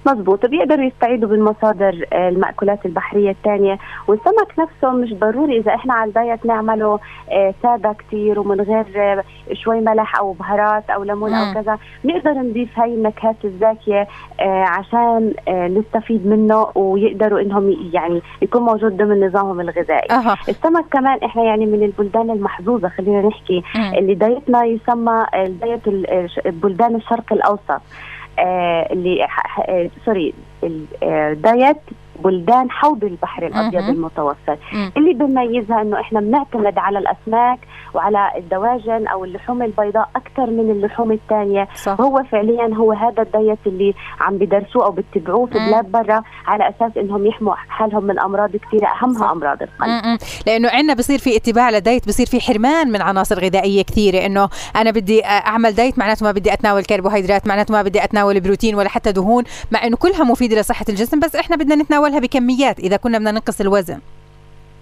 مزبوط 0.06 0.46
بيقدروا 0.46 0.86
يستعيدوا 0.86 1.30
بالمصادر 1.30 2.06
آه، 2.14 2.30
المأكولات 2.30 2.86
البحرية 2.86 3.32
الثانية 3.32 3.78
والسمك 4.08 4.60
نفسه 4.60 4.92
مش 4.92 5.14
ضروري 5.14 5.58
إذا 5.58 5.76
إحنا 5.76 5.94
على 5.94 6.08
الدايت 6.10 6.46
نعمله 6.46 7.00
آه، 7.32 7.54
سادة 7.64 7.94
كتير 7.94 8.40
ومن 8.40 8.62
غير 8.62 8.86
آه، 8.96 9.24
شوي 9.54 9.82
ملح 9.82 10.20
أو 10.20 10.32
بهارات 10.34 10.90
أو 10.90 11.04
ليمون 11.04 11.34
أو 11.34 11.54
كذا 11.54 11.78
نقدر 12.06 12.32
نضيف 12.32 12.80
هاي 12.80 12.94
النكهات 12.94 13.36
الزاكية 13.46 14.08
عشان 14.40 15.34
نستفيد 15.50 16.28
منه 16.28 16.68
ويقدروا 16.76 17.42
إنهم 17.42 17.90
يعني 17.94 18.22
يكون 18.42 18.62
موجود 18.62 18.98
ضمن 18.98 19.26
نظامهم 19.26 19.60
الغذائي 19.62 20.12
أه. 20.12 20.36
السمك 20.50 20.86
كمان 20.92 21.20
إحنا 21.24 21.44
يعني 21.44 21.66
من 21.66 21.84
البلدان 21.84 22.30
المحظوظة 22.30 22.90
خلينا 22.90 23.22
نحكي. 23.22 23.64
اللي 23.98 24.14
diet 24.14 24.54
نا 24.54 24.64
يسمى 24.64 25.26
diet 25.62 25.88
البلدان 26.46 26.96
الشرق 26.96 27.34
الأوسط 27.34 27.82
اللي 28.40 29.28
sorry 30.06 30.34
ال 31.04 31.19
diet 31.19 31.78
بلدان 32.24 32.72
حوض 32.72 33.04
البحر 33.04 33.48
الأبيض 33.48 33.90
المتوسط. 33.90 34.58
اللي 34.98 35.14
بيميزها 35.14 35.82
إنه 35.82 36.00
إحنا 36.00 36.20
بنعتمد 36.20 36.78
على 36.78 37.00
الأسماك 37.00 37.60
وعلى 37.94 38.32
الدواجن 38.38 39.08
أو 39.08 39.26
اللحوم 39.26 39.62
البيضاء 39.62 40.10
أكثر 40.16 40.46
من 40.46 40.72
اللحوم 40.72 41.12
الثانية 41.12 41.68
وهو 41.88 42.24
فعليا 42.32 42.76
هو 42.76 42.92
هذا 42.92 43.22
ال 43.22 43.29
diet 43.29 43.60
اللي 43.66 43.94
عم 44.22 44.38
بدرسوه 44.38 44.86
أو 44.86 44.92
بتبعوه 44.92 45.46
في 45.46 45.54
بلاد 45.54 45.92
برا 45.92 46.24
على 46.48 46.70
أساس 46.70 46.98
إنهم 46.98 47.26
يحموا 47.26 47.56
حالهم 47.56 48.04
من 48.04 48.20
أمراض 48.20 48.50
كثيره 48.50 48.88
أهمها 48.88 49.20
صح. 49.20 49.32
أمراض 49.32 49.62
القلب. 49.62 50.18
لأنه 50.48 50.70
عندنا 50.70 50.94
بصير 50.94 51.20
في 51.20 51.36
اتباع 51.36 51.70
ل 51.70 51.77
diet 51.77 52.08
بصير 52.08 52.26
في 52.26 52.42
حرمان 52.42 52.92
من 52.92 53.02
عناصر 53.02 53.40
غذائية 53.40 53.84
كثيرة. 53.84 54.26
إنه 54.26 54.50
أنا 54.76 54.92
بدي 54.92 55.26
أعمل 55.26 55.72
diet 55.72 56.00
معناته 56.00 56.24
ما 56.24 56.32
بدي 56.32 56.54
أتناول 56.54 56.84
كربوهيدرات 56.84 57.48
معناته 57.48 57.72
ما 57.72 57.82
بدي 57.82 58.04
أتناول 58.04 58.40
بروتين 58.40 58.76
ولا 58.76 58.90
حتى 58.90 59.12
دهون 59.12 59.44
مع 59.72 59.84
إنه 59.84 59.98
كلها 59.98 60.24
مفيدة 60.24 60.60
لصحة 60.62 60.86
الجسم 60.90 61.20
بس 61.20 61.36
إحنا 61.36 61.56
بدنا 61.56 61.76
نتناولها 62.06 62.20
بكميات 62.20 62.80
إذا 62.80 62.98
كنا 62.98 63.18
بدنا 63.18 63.32
ننقص 63.32 63.62
الوزن. 63.62 64.00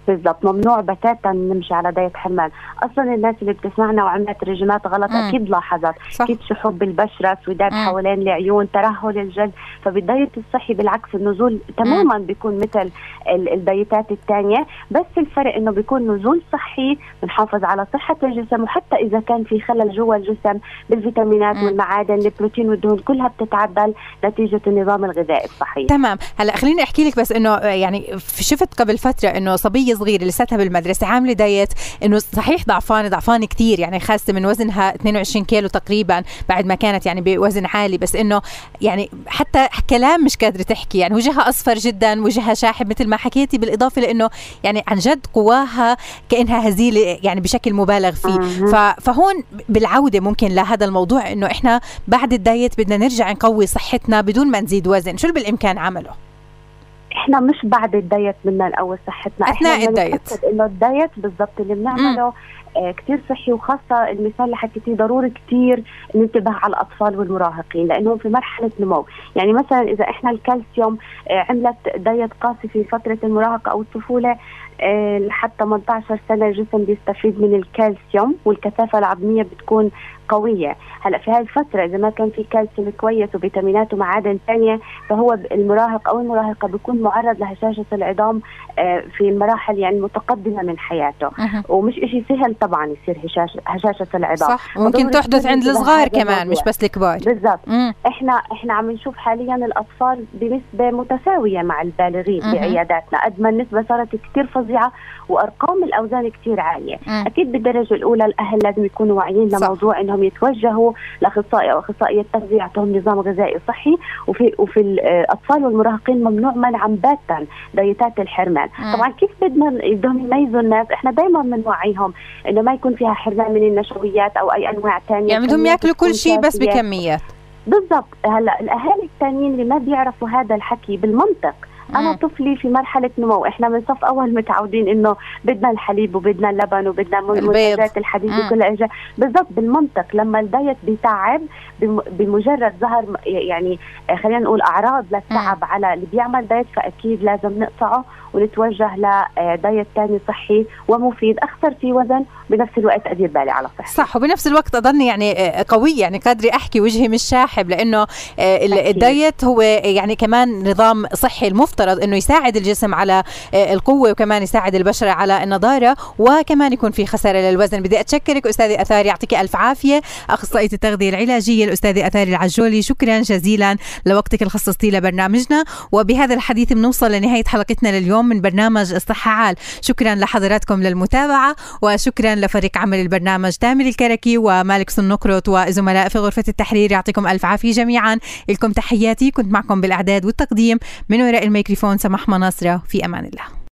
بالضبط. 0.07 0.45
ممنوع 0.45 0.81
بتاتا 0.81 1.31
نمشي 1.31 1.73
على 1.73 1.91
دايت 1.91 2.17
حرمان. 2.17 2.49
أصلا 2.83 3.15
الناس 3.15 3.35
اللي 3.41 3.53
بتسمعنا 3.53 4.03
وعملت 4.03 4.43
رجيمات 4.43 4.87
غلط 4.87 5.11
مم. 5.11 5.17
أكيد 5.17 5.49
لاحظت. 5.49 5.95
صح. 6.11 6.25
كيف 6.25 6.39
شحوب 6.49 6.79
بالبشره 6.79 7.37
سوداد 7.45 7.73
حوالين 7.73 8.21
العيون 8.21 8.71
ترهل 8.71 9.17
الجلد. 9.17 9.51
فبالدايت 9.85 10.29
الصحي 10.37 10.73
بالعكس 10.73 11.15
النزول 11.15 11.59
تماما 11.77 12.17
بيكون 12.17 12.57
مثل 12.57 12.91
الدايتات 13.27 14.11
الثانية 14.11 14.65
بس 14.91 15.05
الفرق 15.17 15.55
إنه 15.55 15.71
بيكون 15.71 16.15
نزول 16.15 16.41
صحي 16.53 16.97
بنحافظ 17.23 17.63
على 17.63 17.87
صحة 17.93 18.17
الجسم 18.23 18.63
وحتى 18.63 18.95
إذا 18.95 19.19
كان 19.19 19.43
في 19.43 19.59
خلل 19.59 19.95
جوا 19.95 20.15
الجسم 20.15 20.59
بالفيتامينات 20.89 21.55
مم. 21.55 21.63
والمعادن 21.63 22.13
البروتين 22.13 22.69
والدهون 22.69 22.99
كلها 22.99 23.27
بتتعدل 23.27 23.93
نتيجة 24.25 24.61
النظام 24.67 25.05
الغذائي 25.05 25.45
الصحي. 25.45 25.85
تمام. 25.85 26.17
هلا 26.37 26.55
خليني 26.55 26.83
أحكي 26.83 27.09
لك 27.09 27.19
بس 27.19 27.31
إنه 27.31 27.55
يعني 27.57 28.05
شفت 28.39 28.81
قبل 28.81 28.97
فترة 28.97 29.29
إنه 29.29 29.55
صبية 29.55 29.92
صغيرة 29.95 30.23
لساتها 30.23 30.57
بالمدرسة 30.57 31.07
عاملة 31.07 31.33
دايت 31.33 31.69
إنه 32.03 32.19
صحيح 32.35 32.65
ضعفانة 32.67 33.07
ضعفانة 33.07 33.45
كثير 33.45 33.79
يعني 33.79 33.99
خاسة 33.99 34.33
من 34.33 34.45
وزنها 34.45 34.95
22 34.95 35.45
كيلو 35.45 35.67
تقريبا 35.67 36.23
بعد 36.49 36.65
ما 36.65 36.75
كانت 36.75 37.05
يعني 37.05 37.21
بوزن 37.21 37.65
عالي 37.65 37.97
بس 37.97 38.15
إنه 38.15 38.41
يعني 38.81 39.09
حتى 39.27 39.67
كلام 39.89 40.25
مش 40.25 40.37
قادرة 40.37 40.63
تحكي 40.63 40.97
يعني 40.97 41.15
وجهها 41.15 41.49
أصفر 41.49 41.73
جدا 41.73 42.23
وجهها 42.23 42.53
شاحب 42.53 42.89
مثل 42.89 43.07
ما 43.07 43.17
حكيتي 43.17 43.57
بالإضافة 43.57 44.01
لإنه 44.01 44.29
يعني 44.63 44.83
عن 44.87 44.97
جد 44.97 45.25
قواها 45.33 45.97
كأنها 46.29 46.69
هزيلة 46.69 47.19
يعني 47.23 47.41
بشكل 47.41 47.73
مبالغ 47.73 48.11
فيه. 48.11 48.65
فهون 49.01 49.43
بالعودة 49.69 50.19
ممكن 50.19 50.47
لهذا 50.47 50.85
الموضوع 50.85 51.31
إنه 51.31 51.47
إحنا 51.47 51.81
بعد 52.07 52.33
ال 52.33 52.42
diet 52.42 52.77
بدنا 52.77 52.97
نرجع 52.97 53.31
نقوي 53.31 53.67
صحتنا 53.67 54.21
بدون 54.21 54.47
ما 54.47 54.61
نزيد 54.61 54.87
وزن. 54.87 55.17
شو 55.17 55.27
اللي 55.27 55.39
بالإمكان 55.39 55.77
عمله؟ 55.77 56.32
إحنا 57.23 57.39
مش 57.39 57.59
بعد 57.63 57.95
ال 57.95 58.03
diet 58.03 58.35
بدنا 58.45 58.69
نقوي 58.69 58.97
صحتنا. 59.07 59.49
أثناء 59.49 59.87
ال 59.89 59.98
diet. 59.98 60.43
إنه 60.43 60.65
ال 60.65 60.74
diet 60.74 61.09
بالضبط 61.17 61.59
اللي 61.59 61.75
بنعمله 61.75 62.33
آه 62.77 62.91
كثير 62.91 63.19
صحي 63.29 63.51
وخاصة 63.53 64.09
المثال 64.09 64.45
اللي 64.45 64.55
حكيتيه 64.55 64.95
ضروري 64.95 65.29
كثير 65.29 65.83
ننتبه 66.15 66.51
على 66.51 66.69
الأطفال 66.73 67.19
والمراهقين 67.19 67.87
لأنهم 67.87 68.17
في 68.17 68.29
مرحلة 68.29 68.71
نمو 68.79 69.05
يعني 69.35 69.53
مثلا 69.53 69.81
إذا 69.81 70.03
إحنا 70.09 70.31
الكالسيوم 70.31 70.97
آه 71.29 71.45
عملت 71.49 71.75
diet 71.97 72.33
قاسي 72.41 72.67
في 72.67 72.83
فترة 72.83 73.17
المراهقة 73.23 73.71
أو 73.71 73.81
الطفولة 73.81 74.37
آه 74.81 75.17
لحد 75.17 75.51
18 75.59 76.19
سنة 76.29 76.45
الجسم 76.47 76.77
بيستفيد 76.83 77.41
من 77.41 77.55
الكالسيوم 77.55 78.35
والكثافة 78.45 78.99
العظمية 78.99 79.43
بتكون 79.43 79.91
قوية. 80.29 80.75
هلا 81.01 81.17
في 81.17 81.31
هذه 81.31 81.39
الفترة 81.39 81.85
إذا 81.85 81.97
ما 81.97 82.09
كان 82.09 82.29
في 82.29 82.43
كالسيوم 82.43 82.91
كويس 82.97 83.35
وفيتامينات 83.35 83.93
ومعادن 83.93 84.39
ثانية 84.47 84.79
فهو 85.09 85.37
المراهق 85.51 86.09
أو 86.09 86.19
المراهقة 86.19 86.67
بيكون 86.67 87.01
معرض 87.01 87.39
لهشاشة 87.39 87.85
العظام 87.93 88.41
آه، 88.79 89.03
في 89.17 89.29
المراحل 89.29 89.77
يعني 89.79 89.97
المتقدمه 89.97 90.61
من 90.61 90.79
حياته. 90.79 91.27
أه. 91.27 91.63
ومش 91.69 91.93
شيء 91.93 92.25
سهل 92.29 92.55
طبعا 92.61 92.85
يصير 92.85 93.17
هشاشه 93.25 93.59
هشاشة 93.65 94.07
العظام. 94.15 94.49
صح 94.57 94.77
ممكن 94.77 95.11
تحدث 95.11 95.45
عند 95.45 95.63
الصغار 95.63 96.07
كمان 96.07 96.47
مش 96.47 96.57
بس 96.67 96.83
الكبار. 96.83 97.17
بالضبط. 97.25 97.59
إحنا 98.07 98.41
إحنا 98.51 98.73
عم 98.73 98.91
نشوف 98.91 99.17
حاليا 99.17 99.55
الأطفال 99.55 100.25
بنسبة 100.33 100.91
متساوية 100.91 101.61
مع 101.61 101.81
البالغين 101.81 102.41
بعياداتنا 102.41 103.25
قد 103.25 103.41
ما 103.41 103.49
النسبة 103.49 103.85
صارت 103.89 104.09
كثير 104.15 104.47
فظيعة 104.47 104.91
وأرقام 105.29 105.83
الأوزان 105.83 106.29
كثير 106.29 106.59
عالية. 106.59 106.97
مم. 107.07 107.23
أكيد 107.27 107.51
بالدرجة 107.51 107.93
الأولى 107.93 108.25
الأهل 108.25 108.59
لازم 108.63 108.85
يكونوا 108.85 109.17
واعيين 109.17 109.49
لموضوع 109.49 109.99
أنهم 110.13 110.23
يتوجهوا 110.23 110.93
لاخصائي 111.21 111.71
أو 111.71 111.79
اخصائيه 111.79 112.21
التغذية 112.21 112.57
يعطوهم 112.57 112.97
نظام 112.97 113.19
غذائي 113.19 113.59
صحي. 113.67 113.97
وفي 114.27 114.53
وفي 114.57 114.79
الأطفال 114.79 115.65
والمراهقين 115.65 116.23
ممنوع 116.23 116.53
منعا 116.53 116.87
باتا 116.87 117.45
دايتات 117.73 118.19
الحرمان. 118.19 118.69
مم. 118.79 118.95
طبعا 118.95 119.11
كيف 119.11 119.29
بدنا 119.41 119.69
بدهم 119.69 120.19
يميزوا 120.19 120.59
الناس؟ 120.59 120.91
إحنا 120.91 121.11
دائما 121.11 121.41
بنوعيهم 121.41 122.13
إنه 122.49 122.61
ما 122.61 122.73
يكون 122.73 122.95
فيها 122.95 123.13
حرمان 123.13 123.53
من 123.53 123.63
النشويات 123.63 124.37
أو 124.37 124.51
أي 124.51 124.69
أنواع 124.69 124.99
ثانية 124.99 125.33
يعني 125.33 125.47
بدهم 125.47 125.65
يأكلوا 125.65 125.93
كل 125.93 126.15
شيء 126.15 126.39
بس 126.39 126.57
بكميات. 126.57 127.21
بالضبط. 127.67 128.05
هلأ 128.25 128.59
الأهالي 128.59 129.03
الثانيين 129.03 129.51
اللي 129.51 129.63
ما 129.63 129.77
بيعرفوا 129.77 130.29
هذا 130.29 130.55
الحكي 130.55 130.97
بالمنطق 130.97 131.55
أنا 131.99 132.13
طفلي 132.13 132.55
في 132.55 132.69
مرحلة 132.69 133.09
نمو. 133.17 133.45
إحنا 133.45 133.69
من 133.69 133.81
صف 133.81 134.05
أول 134.05 134.33
متعودين 134.33 134.87
إنه 134.87 135.15
بدنا 135.45 135.71
الحليب 135.71 136.15
وبدنا 136.15 136.49
اللبن 136.49 136.87
وبدنا 136.87 137.21
منتجات 137.21 137.97
الحديد 137.97 138.31
وكل 138.45 138.61
إجا. 138.63 138.87
بالضبط 139.17 139.47
بالمنطق. 139.49 140.05
لما 140.13 140.39
ال 140.39 140.47
diet 140.47 140.77
بيتعب 140.83 141.41
بمجرد 142.11 142.73
ظهر 142.81 143.05
يعني 143.25 143.79
خلينا 144.23 144.39
نقول 144.39 144.61
أعراض 144.61 145.05
للتعب 145.11 145.57
مم. 145.57 145.63
على 145.63 145.93
اللي 145.93 146.05
بيعمل 146.11 146.47
diet 146.47 146.67
فأكيد 146.75 147.23
لازم 147.23 147.59
نقطعه 147.59 148.05
ونتوجه 148.33 148.95
ل 148.95 149.14
diet 149.14 149.87
ثاني 149.95 150.19
صحي 150.27 150.65
ومفيد. 150.87 151.35
أخسر 151.39 151.75
في 151.81 151.93
وزن 151.93 152.25
بنفس 152.49 152.77
الوقت 152.77 153.07
أدير 153.07 153.27
بالي 153.27 153.51
على 153.51 153.67
صحتي 153.79 153.93
صح 153.93 154.15
وبنفس 154.15 154.47
الوقت 154.47 154.75
اضلني 154.75 155.07
يعني 155.07 155.51
قويه 155.67 156.01
يعني 156.01 156.17
قادرة 156.17 156.49
أحكي 156.49 156.81
وجهي 156.81 157.07
مش 157.07 157.23
شاحب 157.23 157.69
لأنه 157.69 158.07
الدايت 158.39 159.43
هو 159.43 159.61
يعني 159.61 160.15
كمان 160.15 160.69
نظام 160.69 161.05
صحي 161.13 161.47
المفترض 161.47 162.03
إنه 162.03 162.15
يساعد 162.15 162.57
الجسم 162.57 162.95
على 162.95 163.23
القوة 163.53 164.11
وكمان 164.11 164.43
يساعد 164.43 164.75
البشرة 164.75 165.09
على 165.09 165.43
النضارة 165.43 165.95
وكمان 166.19 166.73
يكون 166.73 166.91
في 166.91 167.05
خسارة 167.05 167.37
للوزن. 167.37 167.81
بدي 167.81 167.99
أتشكرك 167.99 168.47
استاذي 168.47 168.81
اثاري 168.81 169.07
يعطيك 169.07 169.33
ألف 169.33 169.55
عافية. 169.55 170.01
أخصائية 170.29 170.69
التغذية 170.73 171.09
العلاجية 171.09 171.65
الأستاذة 171.65 172.07
اثاري 172.07 172.29
العجولي 172.31 172.81
شكرا 172.81 173.19
جزيلا 173.19 173.77
لوقتك 174.05 174.41
اللي 174.41 174.49
خصصتيه 174.49 174.91
لبرنامجنا. 174.91 175.63
وبهذا 175.91 176.35
الحديث 176.35 176.73
بنوصل 176.73 177.11
لنهاية 177.11 177.43
حلقتنا 177.47 177.99
لليوم. 177.99 178.22
من 178.29 178.41
برنامج 178.41 178.93
الصحه 178.93 179.31
عال. 179.31 179.55
شكرا 179.81 180.15
لحضراتكم 180.15 180.83
للمتابعة 180.83 181.55
وشكرا 181.81 182.35
لفريق 182.35 182.77
عمل 182.77 183.01
البرنامج 183.01 183.51
تامر 183.51 183.85
الكركي 183.85 184.37
ومالك 184.37 184.89
سنقرط 184.89 185.49
وزملاء 185.49 186.09
في 186.09 186.19
غرفة 186.19 186.43
التحرير 186.47 186.91
يعطيكم 186.91 187.27
ألف 187.27 187.45
عافية 187.45 187.71
جميعا. 187.71 188.19
لكم 188.49 188.71
تحياتي 188.71 189.31
كنت 189.31 189.51
معكم 189.51 189.81
بالإعداد 189.81 190.25
والتقديم 190.25 190.79
من 191.09 191.21
وراء 191.21 191.43
الميكروفون 191.43 191.97
سماح 191.97 192.29
مناصرة 192.29 192.83
في 192.87 193.05
أمان 193.05 193.25
الله. 193.25 193.62